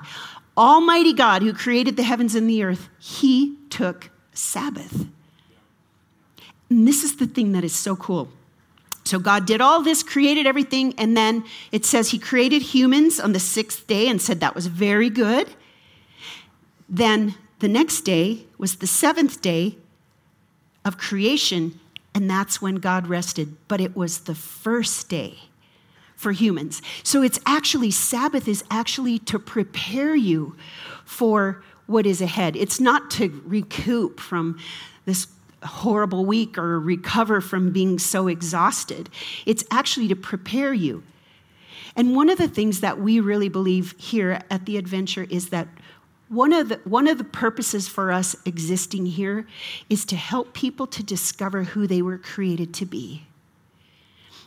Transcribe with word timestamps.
almighty 0.57 1.13
god 1.13 1.41
who 1.41 1.53
created 1.53 1.95
the 1.95 2.03
heavens 2.03 2.35
and 2.35 2.49
the 2.49 2.63
earth 2.63 2.89
he 2.99 3.55
took 3.69 4.09
sabbath. 4.33 5.07
And 6.69 6.87
this 6.87 7.03
is 7.03 7.17
the 7.17 7.27
thing 7.27 7.51
that 7.53 7.63
is 7.63 7.75
so 7.75 7.95
cool. 7.95 8.29
So 9.03 9.19
god 9.19 9.45
did 9.45 9.61
all 9.61 9.81
this 9.81 10.03
created 10.03 10.47
everything 10.47 10.93
and 10.97 11.15
then 11.15 11.43
it 11.71 11.85
says 11.85 12.09
he 12.09 12.19
created 12.19 12.61
humans 12.61 13.19
on 13.19 13.33
the 13.33 13.39
sixth 13.39 13.87
day 13.87 14.07
and 14.07 14.21
said 14.21 14.39
that 14.39 14.55
was 14.55 14.67
very 14.67 15.09
good. 15.09 15.47
Then 16.89 17.35
the 17.59 17.67
next 17.67 18.01
day 18.01 18.45
was 18.57 18.77
the 18.77 18.87
seventh 18.87 19.41
day 19.41 19.77
of 20.83 20.97
creation, 20.97 21.79
and 22.13 22.29
that's 22.29 22.61
when 22.61 22.75
God 22.75 23.07
rested. 23.07 23.55
But 23.67 23.81
it 23.81 23.95
was 23.95 24.21
the 24.21 24.35
first 24.35 25.09
day 25.09 25.39
for 26.15 26.31
humans. 26.31 26.81
So 27.03 27.23
it's 27.23 27.39
actually, 27.45 27.91
Sabbath 27.91 28.47
is 28.47 28.63
actually 28.69 29.19
to 29.19 29.39
prepare 29.39 30.15
you 30.15 30.55
for 31.03 31.63
what 31.87 32.05
is 32.05 32.21
ahead. 32.21 32.55
It's 32.55 32.79
not 32.79 33.09
to 33.11 33.41
recoup 33.45 34.19
from 34.19 34.59
this 35.05 35.27
horrible 35.63 36.25
week 36.25 36.57
or 36.57 36.79
recover 36.79 37.41
from 37.41 37.71
being 37.71 37.99
so 37.99 38.27
exhausted. 38.27 39.09
It's 39.45 39.63
actually 39.71 40.07
to 40.09 40.15
prepare 40.15 40.73
you. 40.73 41.03
And 41.95 42.15
one 42.15 42.29
of 42.29 42.37
the 42.37 42.47
things 42.47 42.81
that 42.81 42.99
we 42.99 43.19
really 43.19 43.49
believe 43.49 43.95
here 43.97 44.41
at 44.49 44.65
the 44.65 44.77
adventure 44.77 45.27
is 45.29 45.49
that 45.49 45.67
one 46.31 46.53
of, 46.53 46.69
the, 46.69 46.79
one 46.85 47.09
of 47.09 47.17
the 47.17 47.25
purposes 47.25 47.89
for 47.89 48.09
us 48.09 48.37
existing 48.45 49.05
here 49.05 49.45
is 49.89 50.05
to 50.05 50.15
help 50.15 50.53
people 50.53 50.87
to 50.87 51.03
discover 51.03 51.63
who 51.63 51.85
they 51.85 52.01
were 52.01 52.17
created 52.17 52.73
to 52.75 52.85
be. 52.85 53.23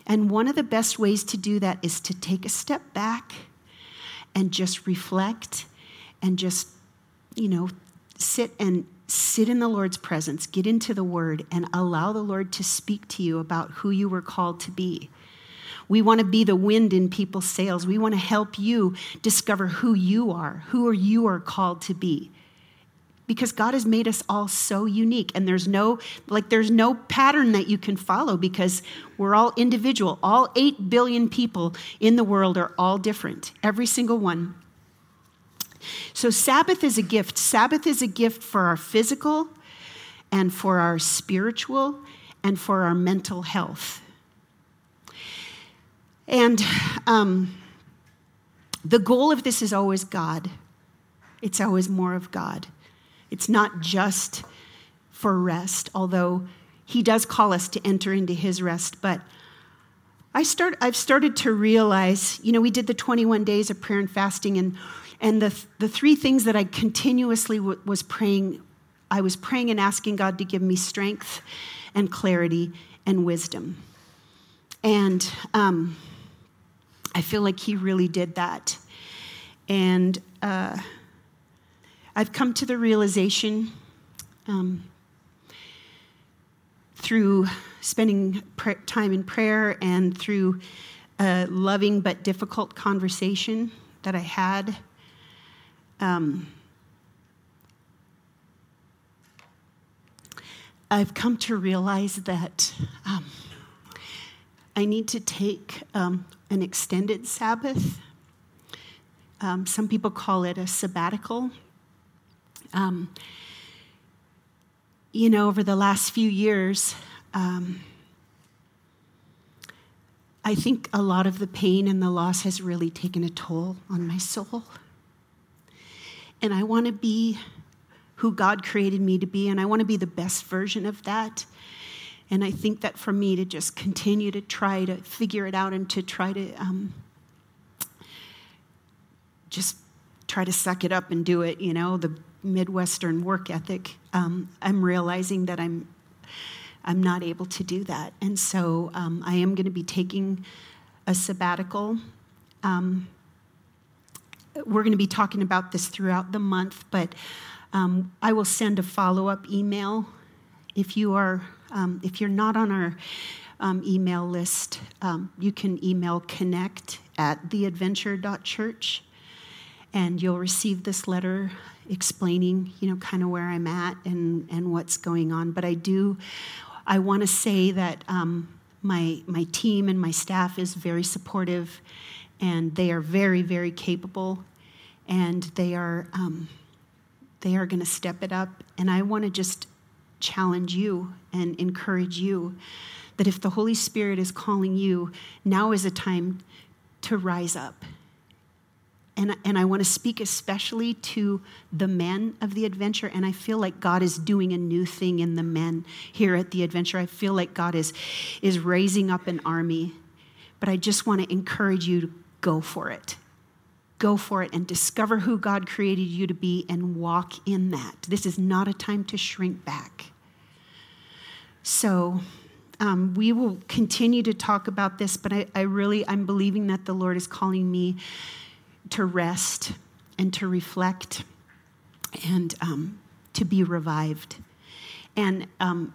And 0.07 0.31
one 0.31 0.49
of 0.49 0.55
the 0.55 0.63
best 0.63 0.99
ways 0.99 1.23
to 1.25 1.37
do 1.37 1.61
that 1.61 1.79
is 1.83 2.01
to 2.01 2.19
take 2.19 2.47
a 2.47 2.49
step 2.49 2.95
back 2.95 3.33
and 4.35 4.51
just 4.51 4.87
reflect 4.87 5.67
and 6.23 6.39
just, 6.39 6.69
you 7.35 7.51
know, 7.51 7.69
sit 8.17 8.53
and 8.59 8.87
sit 9.07 9.51
in 9.51 9.59
the 9.59 9.69
Lord's 9.69 9.99
presence, 9.99 10.47
get 10.47 10.67
into 10.67 10.95
the 10.95 11.05
Word, 11.05 11.45
and 11.53 11.69
allow 11.75 12.15
the 12.15 12.23
Lord 12.23 12.51
to 12.55 12.65
speak 12.65 13.07
to 13.09 13.23
you 13.23 13.39
about 13.39 13.71
who 13.73 13.91
you 13.91 14.09
were 14.09 14.23
called 14.23 14.59
to 14.61 14.71
be. 14.71 15.11
We 15.89 16.03
want 16.03 16.21
to 16.21 16.27
be 16.27 16.45
the 16.45 16.57
wind 16.57 16.93
in 16.93 17.09
people's 17.11 17.45
sails. 17.49 17.87
We 17.87 17.99
want 17.99 18.15
to 18.15 18.21
help 18.21 18.59
you 18.59 18.95
discover 19.23 19.67
who 19.67 19.95
you 19.95 20.31
are, 20.31 20.65
who 20.69 20.91
you 20.93 21.27
are 21.27 21.41
called 21.41 21.83
to 21.83 21.95
be. 21.95 22.31
because 23.27 23.53
God 23.53 23.75
has 23.75 23.87
made 23.87 24.07
us 24.07 24.23
all 24.29 24.49
so 24.49 24.85
unique 24.85 25.33
and 25.35 25.49
there's 25.49 25.67
no 25.67 25.99
like 26.29 26.51
there's 26.51 26.71
no 26.71 26.95
pattern 26.95 27.53
that 27.53 27.69
you 27.69 27.79
can 27.79 27.97
follow 27.97 28.37
because 28.37 28.83
we're 29.17 29.35
all 29.35 29.53
individual. 29.57 30.19
All 30.23 30.51
8 30.57 30.91
billion 30.91 31.29
people 31.29 31.75
in 32.01 32.17
the 32.17 32.25
world 32.25 32.59
are 32.59 32.73
all 32.77 32.99
different. 32.99 33.53
Every 33.63 33.87
single 33.87 34.19
one. 34.19 34.55
So 36.13 36.31
Sabbath 36.31 36.83
is 36.83 36.99
a 36.99 37.03
gift. 37.03 37.37
Sabbath 37.39 37.87
is 37.87 38.03
a 38.03 38.07
gift 38.07 38.43
for 38.43 38.63
our 38.63 38.77
physical 38.77 39.49
and 40.33 40.53
for 40.53 40.79
our 40.79 40.99
spiritual 40.99 41.99
and 42.43 42.59
for 42.59 42.83
our 42.83 42.95
mental 42.95 43.43
health. 43.43 44.01
And 46.27 46.65
um, 47.07 47.59
the 48.85 48.99
goal 48.99 49.31
of 49.31 49.43
this 49.43 49.63
is 49.63 49.73
always 49.73 50.05
God. 50.05 50.51
It's 51.43 51.61
always 51.61 51.89
more 51.89 52.15
of 52.15 52.31
God. 52.31 52.67
It's 53.31 53.49
not 53.49 53.81
just 53.81 54.45
for 55.11 55.39
rest, 55.39 55.91
although 55.95 56.47
He 56.85 57.03
does 57.03 57.27
call 57.27 57.53
us 57.53 57.69
to 57.69 57.81
enter 57.87 58.13
into 58.13 58.33
His 58.33 58.63
rest. 58.63 59.01
But 59.03 59.21
I 60.35 60.43
start, 60.43 60.77
I've 60.81 60.97
started 60.97 61.37
to 61.37 61.53
realize, 61.53 62.41
you 62.43 62.53
know, 62.53 62.61
we 62.61 62.71
did 62.71 62.87
the 62.87 62.95
21 62.95 63.45
days 63.45 63.71
of 63.71 63.81
prayer 63.81 64.01
and 64.01 64.11
fasting, 64.11 64.59
and, 64.59 64.77
and 65.21 65.41
the, 65.41 65.65
the 65.79 65.89
three 65.89 66.17
things 66.17 66.45
that 66.45 66.57
I 66.57 66.65
continuously 66.65 67.59
w- 67.59 67.81
was 67.85 68.03
praying, 68.03 68.63
I 69.11 69.21
was 69.21 69.37
praying 69.37 69.71
and 69.71 69.79
asking 69.79 70.17
God 70.17 70.39
to 70.39 70.45
give 70.45 70.61
me 70.61 70.77
strength 70.77 71.41
and 71.95 72.11
clarity 72.11 72.73
and 73.07 73.25
wisdom. 73.25 73.77
And 74.83 75.27
um, 75.55 75.97
I 77.15 77.21
feel 77.21 77.43
like 77.43 77.61
He 77.61 77.77
really 77.77 78.09
did 78.09 78.35
that. 78.35 78.79
And 79.69 80.21
uh, 80.43 80.79
I've 82.17 82.33
come 82.33 82.53
to 82.55 82.67
the 82.67 82.77
realization 82.77 83.73
um, 84.47 84.85
through 86.97 87.47
spending 87.81 88.43
time 88.87 89.13
in 89.13 89.25
prayer 89.25 89.77
and 89.83 90.17
through 90.17 90.61
a 91.19 91.47
loving 91.47 92.01
but 92.01 92.23
difficult 92.23 92.75
conversation 92.75 93.71
that 94.03 94.15
I 94.15 94.21
had. 94.21 94.77
Um, 96.01 96.49
I've 100.91 101.15
come 101.15 101.37
to 101.39 101.57
realize 101.57 102.17
that 102.17 102.73
um, 103.07 103.25
I 104.77 104.85
need 104.85 105.07
to 105.09 105.21
take 105.21 105.83
um, 105.95 106.27
an 106.51 106.63
extended 106.63 107.27
Sabbath. 107.27 108.01
Um, 109.41 109.67
some 109.67 109.89
people 109.89 110.11
call 110.11 110.45
it 110.45 110.59
a 110.59 110.67
sabbatical. 110.67 111.51
Um, 112.73 113.11
you 115.13 115.31
know, 115.31 115.47
over 115.47 115.63
the 115.63 115.77
last 115.77 116.11
few 116.11 116.29
years, 116.29 116.97
um, 117.35 117.81
I 120.45 120.55
think 120.55 120.89
a 120.93 121.01
lot 121.01 121.27
of 121.27 121.39
the 121.39 121.47
pain 121.47 121.87
and 121.87 122.03
the 122.03 122.11
loss 122.11 122.43
has 122.43 122.61
really 122.61 122.91
taken 122.91 123.23
a 123.23 123.31
toll 123.31 123.77
on 123.89 124.09
my 124.09 124.19
soul. 124.19 124.65
And 126.43 126.53
I 126.53 126.65
want 126.65 126.87
to 126.87 126.93
be 126.93 127.39
who 128.17 128.33
God 128.33 128.65
created 128.65 129.01
me 129.01 129.19
to 129.19 129.27
be, 129.27 129.49
and 129.49 129.61
I 129.61 129.65
want 129.67 129.81
to 129.81 129.87
be 129.87 129.97
the 129.97 130.07
best 130.07 130.45
version 130.45 130.85
of 130.85 131.03
that. 131.05 131.47
And 132.31 132.43
I 132.43 132.51
think 132.51 132.81
that 132.81 132.99
for 132.99 133.13
me 133.13 133.37
to 133.37 133.45
just 133.45 133.77
continue 133.77 134.31
to 134.31 134.41
try 134.41 134.85
to 134.85 134.97
figure 134.97 135.47
it 135.47 135.55
out 135.55 135.73
and 135.73 135.89
to 135.91 136.03
try 136.03 136.33
to 136.33 136.55
um, 136.55 136.95
just 139.51 139.77
try 140.27 140.45
to 140.45 140.53
suck 140.53 140.85
it 140.85 140.93
up 140.93 141.11
and 141.11 141.25
do 141.25 141.43
it, 141.43 141.61
you 141.61 141.75
know, 141.75 141.97
the 141.97 142.17
Midwestern 142.43 143.25
work 143.25 143.51
ethic, 143.51 143.97
um, 144.13 144.51
I'm 144.61 144.85
realizing 144.85 145.47
that 145.47 145.59
I'm 145.59 145.89
I'm 146.87 147.03
not 147.03 147.23
able 147.23 147.47
to 147.47 147.65
do 147.65 147.83
that, 147.85 148.13
and 148.21 148.39
so 148.39 148.91
um, 148.93 149.23
I 149.25 149.37
am 149.37 149.55
going 149.55 149.65
to 149.65 149.71
be 149.71 149.83
taking 149.83 150.45
a 151.07 151.15
sabbatical. 151.15 151.97
Um, 152.63 153.09
we're 154.67 154.83
going 154.83 154.93
to 154.93 154.99
be 154.99 155.07
talking 155.07 155.41
about 155.41 155.73
this 155.73 155.89
throughout 155.89 156.33
the 156.33 156.39
month, 156.39 156.85
but 156.91 157.15
um, 157.73 158.13
I 158.21 158.35
will 158.35 158.45
send 158.45 158.79
a 158.79 158.83
follow 158.83 159.29
up 159.29 159.49
email 159.51 160.07
if 160.75 160.95
you 160.95 161.15
are 161.15 161.43
um, 161.75 162.01
if 162.03 162.21
you're 162.21 162.31
not 162.31 162.57
on 162.57 162.71
our 162.73 162.97
um, 163.61 163.83
email 163.87 164.27
list. 164.27 164.81
you 165.39 165.53
can 165.53 165.83
email 165.85 166.21
connect 166.27 166.99
at 167.17 167.51
theadventure.church 167.51 169.03
and 169.93 170.21
you'll 170.21 170.39
receive 170.39 170.83
this 170.83 171.07
letter 171.07 171.53
explaining, 171.89 172.73
you 172.81 172.91
know, 172.91 172.97
kind 172.97 173.23
of 173.23 173.29
where 173.29 173.45
I'm 173.45 173.67
at 173.67 173.97
and, 174.05 174.49
and 174.51 174.73
what's 174.73 174.97
going 174.97 175.33
on. 175.33 175.53
But 175.53 175.65
I 175.65 175.75
do, 175.75 176.17
I 176.87 176.99
want 176.99 177.23
to 177.23 177.27
say 177.27 177.71
that 177.71 178.03
um, 178.09 178.49
my, 178.83 179.23
my 179.27 179.45
team 179.53 179.89
and 179.89 180.01
my 180.01 180.11
staff 180.11 180.59
is 180.59 180.75
very 180.75 181.05
supportive 181.05 181.81
and 182.41 182.75
they 182.75 182.91
are 182.91 183.01
very, 183.01 183.43
very 183.43 183.71
capable 183.71 184.45
and 185.07 185.45
they 185.55 185.75
are, 185.75 186.09
um, 186.13 186.49
they 187.43 187.57
are 187.57 187.67
going 187.67 187.81
to 187.81 187.87
step 187.87 188.23
it 188.23 188.33
up. 188.33 188.49
And 188.77 188.91
I 188.91 189.03
want 189.03 189.25
to 189.25 189.31
just 189.31 189.69
challenge 190.25 190.75
you 190.75 191.15
and 191.33 191.59
encourage 191.61 192.19
you 192.19 192.57
that 193.17 193.27
if 193.27 193.41
the 193.41 193.51
Holy 193.51 193.75
Spirit 193.75 194.19
is 194.19 194.33
calling 194.33 194.77
you, 194.77 195.13
now 195.45 195.73
is 195.73 195.85
a 195.85 195.91
time 195.91 196.41
to 197.03 197.17
rise 197.17 197.55
up 197.55 197.85
and, 199.17 199.37
and 199.45 199.59
I 199.59 199.65
want 199.65 199.81
to 199.81 199.89
speak 199.89 200.21
especially 200.21 200.95
to 200.95 201.41
the 201.73 201.87
men 201.87 202.37
of 202.41 202.55
the 202.55 202.65
adventure. 202.65 203.11
And 203.13 203.25
I 203.25 203.33
feel 203.33 203.59
like 203.59 203.79
God 203.79 204.03
is 204.03 204.19
doing 204.19 204.53
a 204.53 204.59
new 204.59 204.85
thing 204.85 205.21
in 205.21 205.37
the 205.37 205.43
men 205.43 205.85
here 206.13 206.35
at 206.35 206.51
the 206.51 206.63
adventure. 206.63 206.99
I 206.99 207.07
feel 207.07 207.33
like 207.33 207.55
God 207.55 207.75
is, 207.75 207.93
is 208.43 208.59
raising 208.59 209.11
up 209.11 209.27
an 209.27 209.41
army. 209.45 209.93
But 210.59 210.69
I 210.69 210.77
just 210.77 211.07
want 211.07 211.23
to 211.23 211.33
encourage 211.33 211.87
you 211.87 212.01
to 212.01 212.13
go 212.41 212.61
for 212.61 212.91
it. 212.91 213.17
Go 213.99 214.17
for 214.17 214.43
it 214.43 214.53
and 214.53 214.67
discover 214.67 215.21
who 215.21 215.39
God 215.39 215.69
created 215.69 216.03
you 216.03 216.27
to 216.27 216.35
be 216.35 216.67
and 216.69 216.97
walk 216.97 217.35
in 217.47 217.71
that. 217.71 218.03
This 218.09 218.27
is 218.27 218.39
not 218.39 218.67
a 218.67 218.75
time 218.75 219.05
to 219.05 219.17
shrink 219.17 219.65
back. 219.65 220.07
So, 221.65 222.21
um, 222.79 223.15
we 223.15 223.33
will 223.33 223.59
continue 223.69 224.23
to 224.23 224.35
talk 224.35 224.69
about 224.69 224.99
this, 224.99 225.17
but 225.17 225.33
I, 225.33 225.47
I 225.55 225.63
really, 225.63 226.07
I'm 226.07 226.27
believing 226.27 226.67
that 226.67 226.85
the 226.85 226.93
Lord 226.93 227.17
is 227.17 227.27
calling 227.27 227.71
me 227.71 227.97
to 228.91 229.05
rest 229.05 229.73
and 230.19 230.33
to 230.35 230.47
reflect 230.47 231.25
and 232.29 232.55
um, 232.61 232.99
to 233.33 233.45
be 233.47 233.63
revived. 233.63 234.37
And 235.17 235.47
um, 235.59 235.95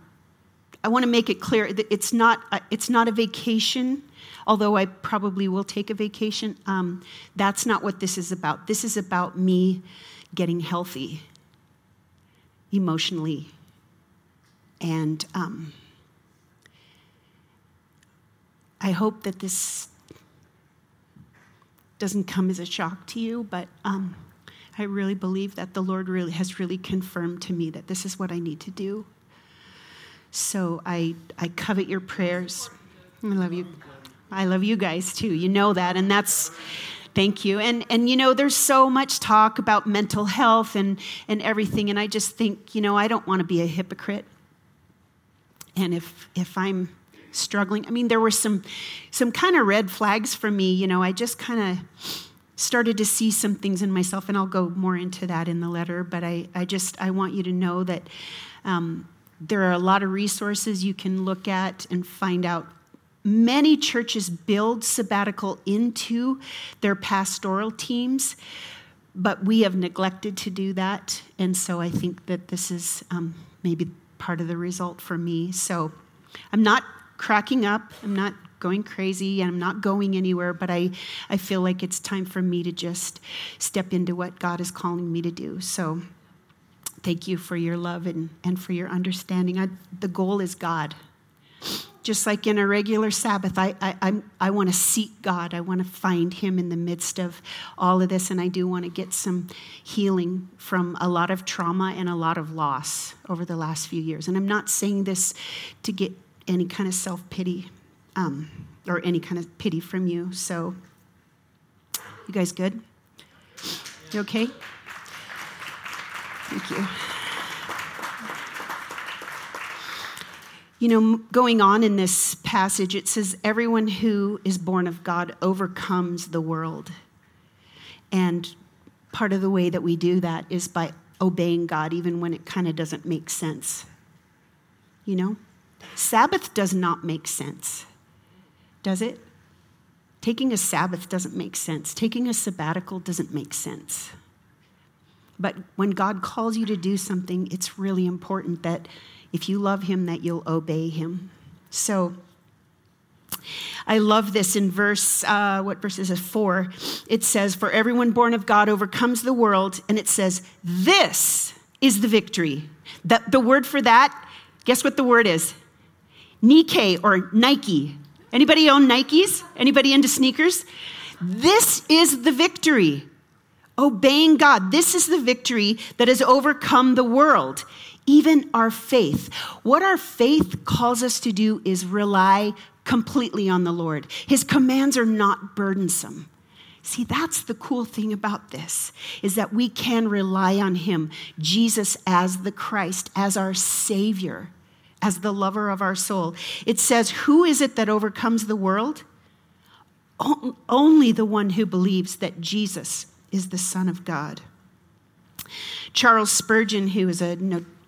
I 0.83 0.87
want 0.87 1.03
to 1.03 1.09
make 1.09 1.29
it 1.29 1.39
clear 1.39 1.71
that 1.71 1.85
it's 1.91 2.13
not 2.13 2.41
a, 2.51 2.61
it's 2.71 2.89
not 2.89 3.07
a 3.07 3.11
vacation, 3.11 4.01
although 4.47 4.75
I 4.75 4.85
probably 4.85 5.47
will 5.47 5.63
take 5.63 5.89
a 5.89 5.93
vacation. 5.93 6.57
Um, 6.65 7.03
that's 7.35 7.65
not 7.65 7.83
what 7.83 7.99
this 7.99 8.17
is 8.17 8.31
about. 8.31 8.67
This 8.67 8.83
is 8.83 8.97
about 8.97 9.37
me 9.37 9.81
getting 10.33 10.61
healthy 10.61 11.21
emotionally. 12.71 13.49
And 14.81 15.25
um, 15.33 15.73
I 18.81 18.91
hope 18.91 19.23
that 19.23 19.39
this 19.39 19.89
doesn't 21.97 22.25
come 22.25 22.49
as 22.49 22.59
a 22.59 22.65
shock 22.65 23.05
to 23.07 23.19
you, 23.19 23.43
but 23.43 23.67
um, 23.83 24.15
I 24.77 24.83
really 24.83 25.15
believe 25.15 25.55
that 25.55 25.73
the 25.73 25.81
Lord 25.81 26.07
really 26.07 26.31
has 26.31 26.59
really 26.59 26.77
confirmed 26.77 27.41
to 27.43 27.53
me 27.53 27.69
that 27.71 27.87
this 27.87 28.05
is 28.05 28.17
what 28.17 28.31
I 28.31 28.39
need 28.39 28.61
to 28.61 28.71
do. 28.71 29.05
So 30.31 30.81
I, 30.85 31.15
I 31.37 31.49
covet 31.49 31.89
your 31.89 31.99
prayers. 31.99 32.69
I 33.21 33.27
love 33.27 33.51
you. 33.51 33.67
I 34.31 34.45
love 34.45 34.63
you 34.63 34.77
guys 34.77 35.13
too. 35.13 35.33
You 35.33 35.49
know 35.49 35.73
that, 35.73 35.97
and 35.97 36.09
that's 36.09 36.51
thank 37.15 37.43
you. 37.43 37.59
And 37.59 37.83
and 37.89 38.09
you 38.09 38.15
know, 38.15 38.33
there's 38.33 38.55
so 38.55 38.89
much 38.89 39.19
talk 39.19 39.59
about 39.59 39.87
mental 39.87 40.25
health 40.25 40.75
and 40.75 40.99
and 41.27 41.41
everything, 41.41 41.89
and 41.89 41.99
I 41.99 42.07
just 42.07 42.37
think, 42.37 42.75
you 42.75 42.81
know, 42.81 42.95
I 42.95 43.07
don't 43.07 43.25
want 43.27 43.39
to 43.39 43.43
be 43.43 43.61
a 43.61 43.65
hypocrite. 43.65 44.25
And 45.79 45.93
if 45.93 46.27
if 46.35 46.57
I'm 46.57 46.89
struggling. 47.31 47.85
I 47.87 47.91
mean, 47.91 48.07
there 48.07 48.19
were 48.19 48.31
some 48.31 48.63
some 49.11 49.31
kind 49.31 49.55
of 49.55 49.67
red 49.67 49.91
flags 49.91 50.35
for 50.35 50.51
me. 50.51 50.71
You 50.73 50.87
know, 50.87 51.01
I 51.01 51.11
just 51.11 51.37
kind 51.37 51.77
of 51.79 52.29
started 52.55 52.97
to 52.97 53.05
see 53.05 53.31
some 53.31 53.55
things 53.55 53.81
in 53.81 53.91
myself, 53.91 54.29
and 54.29 54.37
I'll 54.37 54.45
go 54.45 54.69
more 54.69 54.97
into 54.97 55.25
that 55.27 55.47
in 55.47 55.59
the 55.59 55.69
letter. 55.69 56.03
But 56.03 56.23
I, 56.23 56.47
I 56.53 56.65
just 56.65 56.99
I 57.01 57.11
want 57.11 57.33
you 57.33 57.43
to 57.43 57.51
know 57.51 57.83
that 57.83 58.03
um, 58.65 59.07
there 59.39 59.63
are 59.63 59.71
a 59.71 59.79
lot 59.79 60.03
of 60.03 60.11
resources 60.11 60.83
you 60.83 60.93
can 60.93 61.25
look 61.25 61.47
at 61.47 61.85
and 61.89 62.05
find 62.05 62.45
out. 62.45 62.67
Many 63.21 63.75
churches 63.75 64.29
build 64.29 64.83
sabbatical 64.85 65.59
into 65.65 66.39
their 66.79 66.95
pastoral 66.95 67.69
teams, 67.69 68.37
but 69.13 69.43
we 69.43 69.61
have 69.61 69.75
neglected 69.75 70.37
to 70.37 70.49
do 70.49 70.71
that, 70.73 71.21
and 71.37 71.55
so 71.55 71.81
I 71.81 71.89
think 71.89 72.25
that 72.27 72.47
this 72.47 72.71
is 72.71 73.03
um, 73.11 73.35
maybe 73.61 73.89
part 74.19 74.39
of 74.39 74.47
the 74.47 74.57
result 74.57 75.01
for 75.01 75.17
me. 75.17 75.51
So 75.51 75.91
I'm 76.53 76.61
not 76.61 76.83
cracking 77.17 77.65
up. 77.65 77.91
I'm 78.03 78.15
not 78.15 78.33
going 78.59 78.83
crazy 78.83 79.41
and 79.41 79.49
I'm 79.49 79.59
not 79.59 79.81
going 79.81 80.15
anywhere, 80.15 80.53
but 80.53 80.69
I, 80.69 80.91
I 81.29 81.37
feel 81.37 81.61
like 81.61 81.81
it's 81.81 81.99
time 81.99 82.25
for 82.25 82.41
me 82.41 82.61
to 82.63 82.71
just 82.71 83.19
step 83.57 83.93
into 83.93 84.15
what 84.15 84.37
God 84.37 84.61
is 84.61 84.69
calling 84.69 85.11
me 85.11 85.21
to 85.21 85.31
do. 85.31 85.61
So 85.61 86.01
thank 87.01 87.27
you 87.27 87.37
for 87.37 87.55
your 87.55 87.77
love 87.77 88.05
and, 88.05 88.29
and 88.43 88.61
for 88.61 88.73
your 88.73 88.89
understanding. 88.89 89.57
I, 89.57 89.69
the 89.97 90.07
goal 90.07 90.41
is 90.41 90.55
God. 90.55 90.95
Just 92.01 92.25
like 92.25 92.47
in 92.47 92.57
a 92.57 92.65
regular 92.65 93.11
Sabbath, 93.11 93.57
I, 93.57 93.75
I, 93.81 93.95
I'm, 94.01 94.23
want 94.55 94.69
to 94.69 94.75
seek 94.75 95.21
God. 95.21 95.53
I 95.53 95.61
want 95.61 95.81
to 95.81 95.87
find 95.87 96.33
Him 96.33 96.57
in 96.57 96.69
the 96.69 96.77
midst 96.77 97.19
of 97.19 97.41
all 97.77 98.01
of 98.01 98.09
this. 98.09 98.31
And 98.31 98.39
I 98.39 98.47
do 98.47 98.67
want 98.67 98.85
to 98.85 98.89
get 98.89 99.13
some 99.13 99.47
healing 99.83 100.49
from 100.57 100.97
a 101.01 101.09
lot 101.09 101.29
of 101.29 101.45
trauma 101.45 101.93
and 101.97 102.07
a 102.07 102.15
lot 102.15 102.37
of 102.37 102.53
loss 102.53 103.15
over 103.27 103.43
the 103.43 103.55
last 103.55 103.87
few 103.87 104.01
years. 104.01 104.27
And 104.27 104.37
I'm 104.37 104.47
not 104.47 104.69
saying 104.69 105.03
this 105.03 105.33
to 105.83 105.91
get 105.91 106.13
any 106.47 106.65
kind 106.65 106.87
of 106.87 106.93
self 106.93 107.29
pity 107.29 107.69
um, 108.15 108.49
or 108.87 109.01
any 109.05 109.19
kind 109.19 109.37
of 109.37 109.57
pity 109.57 109.79
from 109.79 110.07
you. 110.07 110.31
So, 110.33 110.75
you 112.27 112.33
guys 112.33 112.51
good? 112.51 112.81
You 114.11 114.21
okay? 114.21 114.47
Thank 116.47 116.69
you. 116.71 116.87
You 120.79 120.87
know, 120.87 121.17
going 121.31 121.59
on 121.61 121.83
in 121.83 121.97
this 121.97 122.35
passage, 122.35 122.95
it 122.95 123.07
says, 123.07 123.37
Everyone 123.43 123.87
who 123.87 124.39
is 124.45 124.57
born 124.57 124.87
of 124.87 125.03
God 125.03 125.35
overcomes 125.41 126.29
the 126.29 126.41
world. 126.41 126.91
And 128.11 128.55
part 129.11 129.33
of 129.33 129.41
the 129.41 129.49
way 129.49 129.69
that 129.69 129.83
we 129.83 129.95
do 129.95 130.19
that 130.21 130.45
is 130.49 130.67
by 130.67 130.93
obeying 131.21 131.67
God, 131.67 131.93
even 131.93 132.21
when 132.21 132.33
it 132.33 132.45
kind 132.45 132.67
of 132.67 132.75
doesn't 132.75 133.05
make 133.05 133.29
sense. 133.29 133.85
You 135.05 135.15
know? 135.15 135.35
Sabbath 135.95 136.53
does 136.53 136.73
not 136.73 137.03
make 137.03 137.27
sense, 137.27 137.85
does 138.83 139.01
it? 139.01 139.19
Taking 140.21 140.51
a 140.51 140.57
Sabbath 140.57 141.07
doesn't 141.07 141.35
make 141.35 141.55
sense. 141.55 141.93
Taking 141.93 142.27
a 142.27 142.33
sabbatical 142.33 142.99
doesn't 142.99 143.33
make 143.33 143.53
sense. 143.53 144.11
But 145.39 145.55
when 145.77 145.91
God 145.91 146.21
calls 146.21 146.57
you 146.57 146.65
to 146.65 146.75
do 146.75 146.97
something, 146.97 147.47
it's 147.51 147.79
really 147.79 148.05
important 148.05 148.63
that 148.63 148.87
if 149.31 149.49
you 149.49 149.59
love 149.59 149.83
Him, 149.83 150.05
that 150.05 150.23
you'll 150.23 150.43
obey 150.47 150.89
Him. 150.89 151.31
So, 151.69 152.15
I 153.87 153.97
love 153.97 154.33
this 154.33 154.55
in 154.55 154.69
verse, 154.69 155.23
uh, 155.23 155.61
what 155.61 155.81
verse 155.81 155.99
is 155.99 156.11
it? 156.11 156.19
Four. 156.19 156.71
It 157.07 157.23
says, 157.23 157.55
For 157.55 157.71
everyone 157.71 158.11
born 158.11 158.33
of 158.33 158.45
God 158.45 158.69
overcomes 158.69 159.21
the 159.21 159.33
world. 159.33 159.81
And 159.89 159.97
it 159.97 160.07
says, 160.07 160.43
This 160.63 161.53
is 161.81 162.01
the 162.01 162.07
victory. 162.07 162.69
The, 163.05 163.21
the 163.27 163.39
word 163.39 163.65
for 163.65 163.81
that, 163.81 164.27
guess 164.65 164.83
what 164.83 164.97
the 164.97 165.03
word 165.03 165.27
is? 165.27 165.53
Nike 166.41 166.97
or 166.97 167.29
Nike. 167.33 167.97
Anybody 168.31 168.69
own 168.69 168.87
Nikes? 168.87 169.43
Anybody 169.57 169.93
into 169.93 170.07
sneakers? 170.07 170.65
This 171.21 171.83
is 171.89 172.21
the 172.21 172.31
victory. 172.31 173.05
Obeying 173.77 174.37
God. 174.37 174.71
This 174.71 174.93
is 174.93 175.07
the 175.07 175.19
victory 175.19 175.79
that 175.97 176.07
has 176.07 176.21
overcome 176.21 176.95
the 176.95 177.03
world, 177.03 177.65
even 178.09 178.49
our 178.53 178.71
faith. 178.71 179.31
What 179.61 179.83
our 179.83 179.97
faith 179.97 180.65
calls 180.65 181.03
us 181.03 181.19
to 181.21 181.31
do 181.31 181.61
is 181.63 181.85
rely 181.85 182.53
completely 182.83 183.47
on 183.47 183.63
the 183.63 183.71
Lord. 183.71 184.07
His 184.27 184.43
commands 184.43 184.97
are 184.97 185.05
not 185.05 185.55
burdensome. 185.55 186.27
See, 186.81 187.03
that's 187.03 187.43
the 187.43 187.53
cool 187.53 187.85
thing 187.85 188.11
about 188.11 188.49
this 188.49 188.91
is 189.21 189.35
that 189.35 189.53
we 189.53 189.69
can 189.69 190.07
rely 190.07 190.55
on 190.55 190.75
him, 190.75 191.11
Jesus 191.37 191.97
as 192.07 192.39
the 192.39 192.51
Christ, 192.51 193.11
as 193.15 193.37
our 193.37 193.53
savior 193.53 194.49
as 195.01 195.21
the 195.21 195.31
lover 195.31 195.69
of 195.69 195.81
our 195.81 195.95
soul. 195.95 196.35
It 196.65 196.79
says, 196.79 197.11
Who 197.11 197.43
is 197.43 197.61
it 197.61 197.75
that 197.75 197.89
overcomes 197.89 198.47
the 198.47 198.55
world? 198.55 199.03
only 200.67 201.13
the 201.13 201.23
one 201.23 201.51
who 201.51 201.65
believes 201.65 202.17
that 202.17 202.41
Jesus 202.41 203.05
is 203.31 203.49
the 203.49 203.57
Son 203.57 203.87
of 203.87 204.03
God. 204.03 204.41
Charles 205.93 206.29
Spurgeon, 206.29 206.89
who 206.89 207.07
is 207.07 207.21
a 207.21 207.37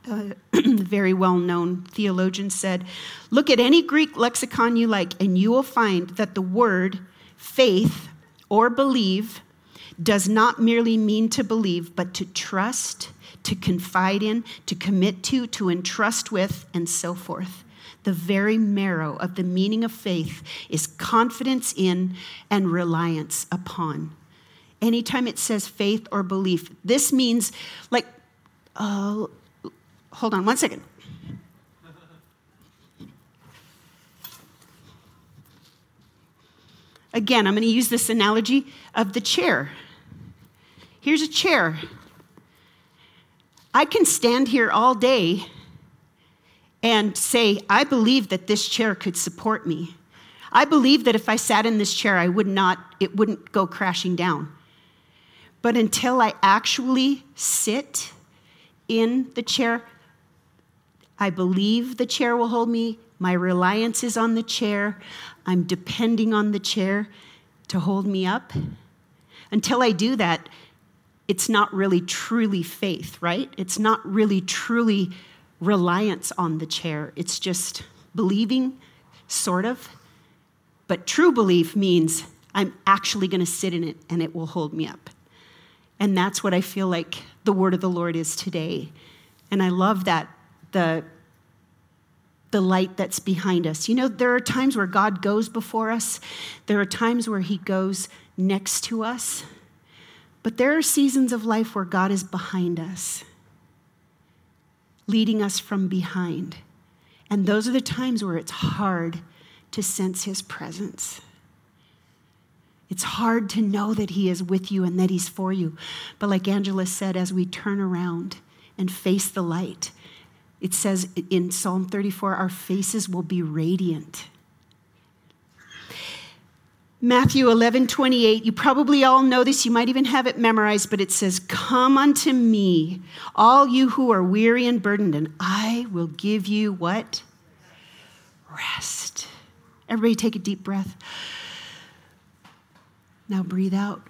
uh, 0.09 0.29
very 0.53 1.13
well 1.13 1.37
known 1.37 1.83
theologian, 1.91 2.49
said, 2.49 2.85
Look 3.29 3.49
at 3.49 3.59
any 3.59 3.81
Greek 3.81 4.17
lexicon 4.17 4.77
you 4.77 4.87
like, 4.87 5.21
and 5.21 5.37
you 5.37 5.51
will 5.51 5.63
find 5.63 6.09
that 6.11 6.35
the 6.35 6.41
word 6.41 6.99
faith 7.37 8.07
or 8.49 8.69
believe 8.69 9.41
does 10.01 10.27
not 10.27 10.61
merely 10.61 10.97
mean 10.97 11.29
to 11.29 11.43
believe, 11.43 11.95
but 11.95 12.13
to 12.15 12.25
trust 12.25 13.09
to 13.43 13.55
confide 13.55 14.23
in, 14.23 14.43
to 14.65 14.75
commit 14.75 15.23
to, 15.23 15.47
to 15.47 15.69
entrust 15.69 16.31
with, 16.31 16.65
and 16.73 16.87
so 16.87 17.13
forth. 17.13 17.63
The 18.03 18.13
very 18.13 18.57
marrow 18.57 19.15
of 19.17 19.35
the 19.35 19.43
meaning 19.43 19.83
of 19.83 19.91
faith 19.91 20.43
is 20.69 20.87
confidence 20.87 21.73
in 21.75 22.15
and 22.49 22.71
reliance 22.71 23.45
upon. 23.51 24.15
Anytime 24.81 25.27
it 25.27 25.37
says 25.37 25.67
faith 25.67 26.07
or 26.11 26.23
belief, 26.23 26.71
this 26.83 27.13
means 27.13 27.51
like, 27.91 28.07
uh, 28.75 29.27
hold 30.11 30.33
on 30.33 30.45
one 30.45 30.57
second. 30.57 30.83
Again, 37.13 37.45
I'm 37.45 37.53
going 37.53 37.63
to 37.63 37.67
use 37.67 37.89
this 37.89 38.09
analogy 38.09 38.67
of 38.95 39.13
the 39.13 39.21
chair. 39.21 39.71
Here's 41.01 41.21
a 41.21 41.27
chair. 41.27 41.77
I 43.73 43.85
can 43.85 44.05
stand 44.05 44.47
here 44.47 44.71
all 44.71 44.95
day 44.95 45.45
and 46.83 47.17
say, 47.17 47.59
I 47.69 47.83
believe 47.83 48.29
that 48.29 48.47
this 48.47 48.67
chair 48.67 48.95
could 48.95 49.17
support 49.17 49.67
me. 49.67 49.95
I 50.51 50.65
believe 50.65 51.05
that 51.05 51.15
if 51.15 51.29
I 51.29 51.35
sat 51.35 51.65
in 51.65 51.77
this 51.77 51.93
chair, 51.93 52.17
I 52.17 52.27
would 52.27 52.47
not, 52.47 52.79
it 52.99 53.15
wouldn't 53.15 53.51
go 53.51 53.67
crashing 53.67 54.15
down. 54.15 54.51
But 55.61 55.77
until 55.77 56.21
I 56.21 56.33
actually 56.41 57.23
sit 57.35 58.11
in 58.87 59.31
the 59.35 59.43
chair, 59.43 59.83
I 61.21 61.29
believe 61.29 61.97
the 61.97 62.07
chair 62.07 62.35
will 62.35 62.47
hold 62.47 62.67
me. 62.67 62.97
My 63.19 63.33
reliance 63.33 64.03
is 64.03 64.17
on 64.17 64.33
the 64.33 64.41
chair. 64.41 64.99
I'm 65.45 65.63
depending 65.63 66.33
on 66.33 66.51
the 66.51 66.59
chair 66.59 67.09
to 67.67 67.79
hold 67.79 68.07
me 68.07 68.25
up. 68.25 68.51
Until 69.51 69.83
I 69.83 69.91
do 69.91 70.15
that, 70.15 70.49
it's 71.27 71.47
not 71.47 71.71
really 71.71 72.01
truly 72.01 72.63
faith, 72.63 73.21
right? 73.21 73.53
It's 73.55 73.77
not 73.77 74.03
really 74.03 74.41
truly 74.41 75.11
reliance 75.59 76.31
on 76.39 76.57
the 76.57 76.65
chair. 76.65 77.13
It's 77.15 77.37
just 77.37 77.83
believing, 78.15 78.79
sort 79.27 79.63
of. 79.63 79.89
But 80.87 81.05
true 81.05 81.31
belief 81.31 81.75
means 81.75 82.23
I'm 82.55 82.73
actually 82.87 83.27
going 83.27 83.41
to 83.41 83.45
sit 83.45 83.75
in 83.75 83.83
it 83.83 83.97
and 84.09 84.23
it 84.23 84.33
will 84.33 84.47
hold 84.47 84.73
me 84.73 84.87
up. 84.87 85.11
And 85.99 86.17
that's 86.17 86.43
what 86.43 86.55
I 86.55 86.61
feel 86.61 86.87
like 86.87 87.19
the 87.43 87.53
word 87.53 87.75
of 87.75 87.79
the 87.79 87.89
Lord 87.89 88.15
is 88.15 88.35
today. 88.35 88.89
And 89.51 89.61
I 89.61 89.69
love 89.69 90.05
that 90.05 90.27
the 90.71 91.03
the 92.51 92.61
light 92.61 92.97
that's 92.97 93.19
behind 93.19 93.65
us. 93.65 93.87
You 93.87 93.95
know, 93.95 94.07
there 94.09 94.35
are 94.35 94.39
times 94.41 94.75
where 94.75 94.85
God 94.85 95.21
goes 95.21 95.47
before 95.47 95.89
us. 95.89 96.19
There 96.65 96.81
are 96.81 96.85
times 96.85 97.27
where 97.27 97.39
he 97.39 97.57
goes 97.57 98.09
next 98.37 98.81
to 98.85 99.03
us. 99.03 99.45
But 100.43 100.57
there 100.57 100.77
are 100.77 100.81
seasons 100.81 101.31
of 101.31 101.45
life 101.45 101.75
where 101.75 101.85
God 101.85 102.11
is 102.11 102.23
behind 102.23 102.79
us, 102.79 103.23
leading 105.07 105.41
us 105.41 105.59
from 105.59 105.87
behind. 105.87 106.57
And 107.29 107.45
those 107.45 107.67
are 107.67 107.71
the 107.71 107.81
times 107.81 108.23
where 108.23 108.37
it's 108.37 108.51
hard 108.51 109.19
to 109.71 109.83
sense 109.83 110.25
His 110.25 110.41
presence. 110.41 111.21
It's 112.89 113.03
hard 113.03 113.49
to 113.51 113.61
know 113.61 113.93
that 113.93 114.11
He 114.11 114.29
is 114.29 114.43
with 114.43 114.71
you 114.71 114.83
and 114.83 114.99
that 114.99 115.09
He's 115.09 115.29
for 115.29 115.53
you. 115.53 115.77
But 116.19 116.29
like 116.29 116.47
Angela 116.47 116.85
said, 116.85 117.15
as 117.15 117.31
we 117.31 117.45
turn 117.45 117.79
around 117.79 118.37
and 118.77 118.91
face 118.91 119.29
the 119.29 119.43
light, 119.43 119.91
it 120.61 120.73
says 120.73 121.09
in 121.29 121.51
Psalm 121.51 121.87
34 121.87 122.35
our 122.35 122.49
faces 122.49 123.09
will 123.09 123.23
be 123.23 123.41
radiant. 123.41 124.27
Matthew 127.03 127.49
11, 127.49 127.87
28. 127.87 128.45
You 128.45 128.51
probably 128.51 129.03
all 129.03 129.23
know 129.23 129.43
this. 129.43 129.65
You 129.65 129.71
might 129.71 129.89
even 129.89 130.05
have 130.05 130.27
it 130.27 130.37
memorized, 130.37 130.91
but 130.91 131.01
it 131.01 131.11
says, 131.11 131.39
Come 131.39 131.97
unto 131.97 132.31
me, 132.31 133.01
all 133.35 133.67
you 133.67 133.89
who 133.89 134.11
are 134.11 134.21
weary 134.21 134.67
and 134.67 134.79
burdened, 134.83 135.15
and 135.15 135.33
I 135.39 135.87
will 135.91 136.07
give 136.07 136.45
you 136.45 136.71
what? 136.71 137.23
Rest. 138.55 139.27
Everybody 139.89 140.13
take 140.13 140.35
a 140.35 140.39
deep 140.39 140.63
breath. 140.63 140.95
Now 143.27 143.41
breathe 143.41 143.73
out 143.73 144.03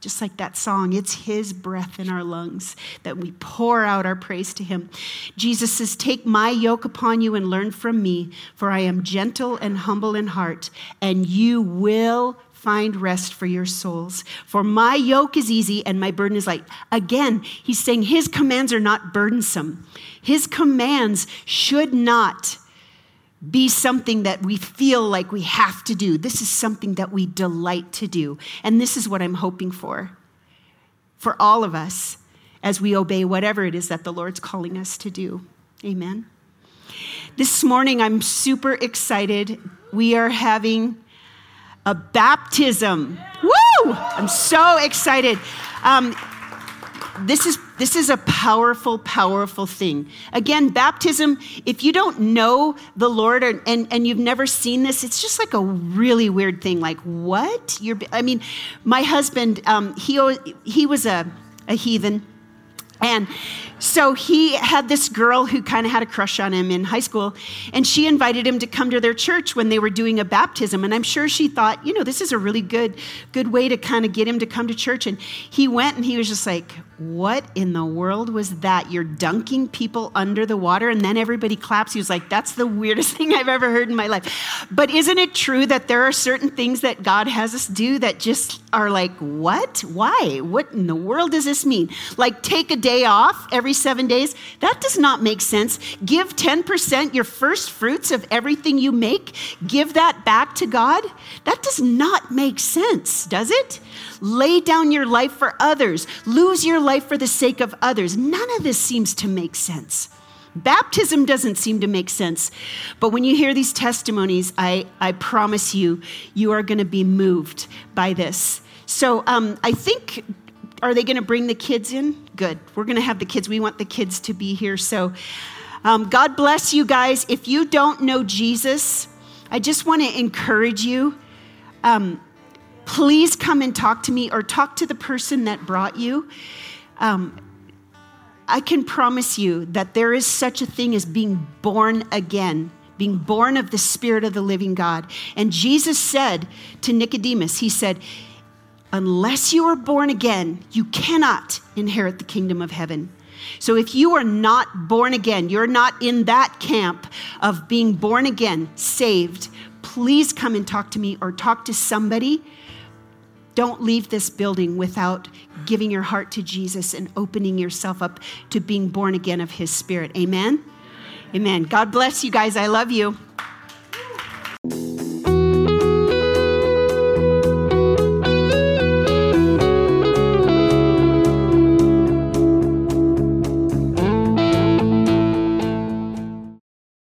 just 0.00 0.22
like 0.22 0.36
that 0.38 0.56
song. 0.56 0.92
It's 0.92 1.26
His 1.26 1.52
breath 1.52 2.00
in 2.00 2.08
our 2.08 2.24
lungs 2.24 2.74
that 3.02 3.18
we 3.18 3.32
pour 3.32 3.84
out 3.84 4.06
our 4.06 4.16
praise 4.16 4.54
to 4.54 4.64
Him. 4.64 4.88
Jesus 5.36 5.72
says, 5.72 5.94
Take 5.94 6.24
my 6.24 6.50
yoke 6.50 6.84
upon 6.84 7.20
you 7.20 7.34
and 7.34 7.48
learn 7.48 7.70
from 7.70 8.02
me, 8.02 8.30
for 8.54 8.70
I 8.70 8.80
am 8.80 9.02
gentle 9.02 9.56
and 9.56 9.78
humble 9.78 10.14
in 10.14 10.28
heart, 10.28 10.70
and 11.00 11.26
you 11.26 11.60
will 11.60 12.36
find 12.52 12.96
rest 12.96 13.32
for 13.32 13.46
your 13.46 13.66
souls. 13.66 14.22
For 14.46 14.62
my 14.62 14.94
yoke 14.94 15.36
is 15.36 15.50
easy 15.50 15.84
and 15.86 15.98
my 15.98 16.10
burden 16.10 16.36
is 16.36 16.46
light. 16.46 16.64
Again, 16.92 17.40
He's 17.42 17.78
saying 17.78 18.04
His 18.04 18.28
commands 18.28 18.72
are 18.72 18.80
not 18.80 19.12
burdensome, 19.12 19.86
His 20.20 20.46
commands 20.46 21.26
should 21.44 21.92
not 21.92 22.58
be 23.48 23.68
something 23.68 24.24
that 24.24 24.42
we 24.42 24.56
feel 24.56 25.02
like 25.02 25.32
we 25.32 25.42
have 25.42 25.82
to 25.84 25.94
do. 25.94 26.18
This 26.18 26.42
is 26.42 26.48
something 26.48 26.94
that 26.94 27.10
we 27.10 27.26
delight 27.26 27.92
to 27.94 28.06
do. 28.06 28.38
And 28.62 28.80
this 28.80 28.96
is 28.96 29.08
what 29.08 29.22
I'm 29.22 29.34
hoping 29.34 29.70
for 29.70 30.16
for 31.16 31.36
all 31.40 31.64
of 31.64 31.74
us 31.74 32.18
as 32.62 32.80
we 32.80 32.96
obey 32.96 33.24
whatever 33.24 33.64
it 33.64 33.74
is 33.74 33.88
that 33.88 34.04
the 34.04 34.12
Lord's 34.12 34.40
calling 34.40 34.76
us 34.76 34.98
to 34.98 35.10
do. 35.10 35.46
Amen. 35.84 36.26
This 37.36 37.64
morning, 37.64 38.02
I'm 38.02 38.20
super 38.20 38.74
excited. 38.74 39.58
We 39.92 40.14
are 40.16 40.28
having 40.28 40.96
a 41.86 41.94
baptism. 41.94 43.18
Woo! 43.42 43.92
I'm 43.92 44.28
so 44.28 44.78
excited. 44.78 45.38
Um, 45.82 46.14
this 47.20 47.46
is 47.46 47.58
this 47.80 47.96
is 47.96 48.10
a 48.10 48.16
powerful 48.18 48.98
powerful 48.98 49.66
thing. 49.66 50.08
Again 50.32 50.68
baptism 50.68 51.38
if 51.66 51.82
you 51.82 51.92
don't 51.92 52.20
know 52.20 52.76
the 52.96 53.08
lord 53.08 53.42
or, 53.42 53.62
and, 53.66 53.88
and 53.90 54.06
you've 54.06 54.18
never 54.18 54.46
seen 54.46 54.82
this 54.82 55.02
it's 55.02 55.22
just 55.22 55.38
like 55.38 55.54
a 55.54 55.60
really 55.60 56.28
weird 56.30 56.62
thing 56.62 56.80
like 56.80 56.98
what? 57.00 57.78
You're 57.80 57.98
i 58.12 58.22
mean 58.22 58.40
my 58.84 59.02
husband 59.02 59.60
um, 59.66 59.96
he, 59.96 60.20
he 60.64 60.86
was 60.86 61.06
a, 61.06 61.26
a 61.68 61.74
heathen 61.74 62.26
and 63.00 63.26
so 63.80 64.14
he 64.14 64.54
had 64.54 64.88
this 64.88 65.08
girl 65.08 65.46
who 65.46 65.62
kind 65.62 65.86
of 65.86 65.92
had 65.92 66.02
a 66.02 66.06
crush 66.06 66.38
on 66.38 66.52
him 66.52 66.70
in 66.70 66.84
high 66.84 67.00
school, 67.00 67.34
and 67.72 67.86
she 67.86 68.06
invited 68.06 68.46
him 68.46 68.58
to 68.60 68.66
come 68.66 68.90
to 68.90 69.00
their 69.00 69.14
church 69.14 69.56
when 69.56 69.68
they 69.68 69.78
were 69.78 69.90
doing 69.90 70.20
a 70.20 70.24
baptism. 70.24 70.84
And 70.84 70.94
I'm 70.94 71.02
sure 71.02 71.28
she 71.28 71.48
thought, 71.48 71.84
you 71.86 71.92
know, 71.92 72.04
this 72.04 72.20
is 72.20 72.32
a 72.32 72.38
really 72.38 72.62
good, 72.62 72.96
good 73.32 73.52
way 73.52 73.68
to 73.68 73.76
kind 73.76 74.04
of 74.04 74.12
get 74.12 74.28
him 74.28 74.38
to 74.38 74.46
come 74.46 74.68
to 74.68 74.74
church. 74.74 75.06
And 75.06 75.18
he 75.20 75.66
went 75.66 75.96
and 75.96 76.04
he 76.04 76.16
was 76.16 76.28
just 76.28 76.46
like, 76.46 76.72
what 77.00 77.42
in 77.54 77.72
the 77.72 77.84
world 77.84 78.28
was 78.28 78.60
that? 78.60 78.92
You're 78.92 79.04
dunking 79.04 79.68
people 79.68 80.12
under 80.14 80.44
the 80.44 80.56
water, 80.56 80.90
and 80.90 81.00
then 81.00 81.16
everybody 81.16 81.56
claps. 81.56 81.94
He 81.94 81.98
was 81.98 82.10
like, 82.10 82.28
that's 82.28 82.52
the 82.52 82.66
weirdest 82.66 83.16
thing 83.16 83.32
I've 83.32 83.48
ever 83.48 83.70
heard 83.70 83.88
in 83.88 83.96
my 83.96 84.06
life. 84.06 84.66
But 84.70 84.90
isn't 84.90 85.18
it 85.18 85.34
true 85.34 85.64
that 85.66 85.88
there 85.88 86.02
are 86.02 86.12
certain 86.12 86.50
things 86.50 86.82
that 86.82 87.02
God 87.02 87.26
has 87.26 87.54
us 87.54 87.66
do 87.66 87.98
that 88.00 88.20
just 88.20 88.62
are 88.74 88.90
like, 88.90 89.12
what? 89.16 89.80
Why? 89.80 90.40
What 90.42 90.72
in 90.72 90.86
the 90.86 90.94
world 90.94 91.30
does 91.32 91.46
this 91.46 91.64
mean? 91.64 91.88
Like, 92.18 92.42
take 92.42 92.70
a 92.70 92.76
day 92.76 93.06
off 93.06 93.48
every 93.50 93.69
every 93.70 93.74
seven 93.74 94.08
days? 94.08 94.34
That 94.58 94.80
does 94.80 94.98
not 94.98 95.22
make 95.22 95.40
sense. 95.40 95.78
Give 96.04 96.34
10%, 96.34 97.14
your 97.14 97.22
first 97.22 97.70
fruits 97.70 98.10
of 98.10 98.26
everything 98.28 98.78
you 98.78 98.90
make, 98.90 99.36
give 99.64 99.94
that 99.94 100.24
back 100.24 100.56
to 100.56 100.66
God? 100.66 101.04
That 101.44 101.62
does 101.62 101.80
not 101.80 102.32
make 102.32 102.58
sense, 102.58 103.26
does 103.26 103.52
it? 103.52 103.78
Lay 104.20 104.60
down 104.60 104.90
your 104.90 105.06
life 105.06 105.30
for 105.30 105.54
others, 105.60 106.08
lose 106.26 106.66
your 106.66 106.80
life 106.80 107.06
for 107.06 107.16
the 107.16 107.28
sake 107.28 107.60
of 107.60 107.72
others. 107.80 108.16
None 108.16 108.50
of 108.56 108.64
this 108.64 108.78
seems 108.78 109.14
to 109.14 109.28
make 109.28 109.54
sense. 109.54 110.08
Baptism 110.56 111.26
doesn't 111.26 111.56
seem 111.56 111.78
to 111.80 111.86
make 111.86 112.10
sense. 112.10 112.50
But 112.98 113.10
when 113.10 113.22
you 113.22 113.36
hear 113.36 113.54
these 113.54 113.72
testimonies, 113.72 114.52
I, 114.58 114.86
I 114.98 115.12
promise 115.12 115.76
you, 115.76 116.02
you 116.34 116.50
are 116.50 116.64
going 116.64 116.78
to 116.78 116.84
be 116.84 117.04
moved 117.04 117.68
by 117.94 118.14
this. 118.14 118.62
So 118.90 119.22
um, 119.28 119.56
I 119.62 119.70
think 119.70 120.24
are 120.82 120.94
they 120.94 121.02
going 121.02 121.16
to 121.16 121.22
bring 121.22 121.46
the 121.46 121.54
kids 121.54 121.92
in? 121.92 122.28
Good. 122.36 122.58
We're 122.74 122.84
going 122.84 122.96
to 122.96 123.02
have 123.02 123.18
the 123.18 123.26
kids. 123.26 123.48
We 123.48 123.60
want 123.60 123.78
the 123.78 123.84
kids 123.84 124.20
to 124.20 124.34
be 124.34 124.54
here. 124.54 124.76
So, 124.76 125.12
um, 125.84 126.08
God 126.08 126.36
bless 126.36 126.74
you 126.74 126.84
guys. 126.84 127.26
If 127.28 127.48
you 127.48 127.64
don't 127.64 128.02
know 128.02 128.22
Jesus, 128.22 129.08
I 129.50 129.58
just 129.58 129.86
want 129.86 130.02
to 130.02 130.18
encourage 130.18 130.82
you. 130.82 131.18
Um, 131.82 132.20
please 132.84 133.36
come 133.36 133.62
and 133.62 133.74
talk 133.74 134.02
to 134.04 134.12
me 134.12 134.30
or 134.30 134.42
talk 134.42 134.76
to 134.76 134.86
the 134.86 134.94
person 134.94 135.44
that 135.44 135.64
brought 135.64 135.96
you. 135.96 136.28
Um, 136.98 137.38
I 138.46 138.60
can 138.60 138.84
promise 138.84 139.38
you 139.38 139.64
that 139.66 139.94
there 139.94 140.12
is 140.12 140.26
such 140.26 140.60
a 140.60 140.66
thing 140.66 140.94
as 140.94 141.04
being 141.04 141.46
born 141.62 142.04
again, 142.10 142.70
being 142.98 143.16
born 143.16 143.56
of 143.56 143.70
the 143.70 143.78
Spirit 143.78 144.24
of 144.24 144.34
the 144.34 144.42
living 144.42 144.74
God. 144.74 145.06
And 145.36 145.52
Jesus 145.52 145.98
said 145.98 146.48
to 146.82 146.92
Nicodemus, 146.92 147.60
He 147.60 147.68
said, 147.68 148.00
unless 148.92 149.52
you 149.52 149.64
are 149.64 149.76
born 149.76 150.10
again, 150.10 150.64
you 150.72 150.84
cannot 150.86 151.60
inherit 151.76 152.18
the 152.18 152.24
kingdom 152.24 152.60
of 152.60 152.70
heaven. 152.70 153.10
So 153.58 153.76
if 153.76 153.94
you 153.94 154.14
are 154.16 154.24
not 154.24 154.88
born 154.88 155.14
again, 155.14 155.48
you're 155.48 155.66
not 155.66 155.94
in 156.02 156.24
that 156.24 156.56
camp 156.60 157.06
of 157.40 157.68
being 157.68 157.94
born 157.94 158.26
again, 158.26 158.70
saved, 158.76 159.48
please 159.82 160.32
come 160.32 160.54
and 160.54 160.66
talk 160.66 160.90
to 160.92 160.98
me 160.98 161.16
or 161.20 161.32
talk 161.32 161.64
to 161.66 161.74
somebody. 161.74 162.42
Don't 163.54 163.82
leave 163.82 164.08
this 164.08 164.30
building 164.30 164.76
without 164.76 165.28
giving 165.66 165.90
your 165.90 166.02
heart 166.02 166.30
to 166.32 166.42
Jesus 166.42 166.94
and 166.94 167.10
opening 167.16 167.58
yourself 167.58 168.00
up 168.02 168.20
to 168.50 168.60
being 168.60 168.88
born 168.88 169.14
again 169.14 169.40
of 169.40 169.50
his 169.52 169.70
spirit. 169.70 170.16
Amen. 170.16 170.64
Amen. 171.34 171.64
God 171.64 171.90
bless 171.90 172.24
you 172.24 172.30
guys. 172.30 172.56
I 172.56 172.66
love 172.66 172.90
you. 172.90 173.16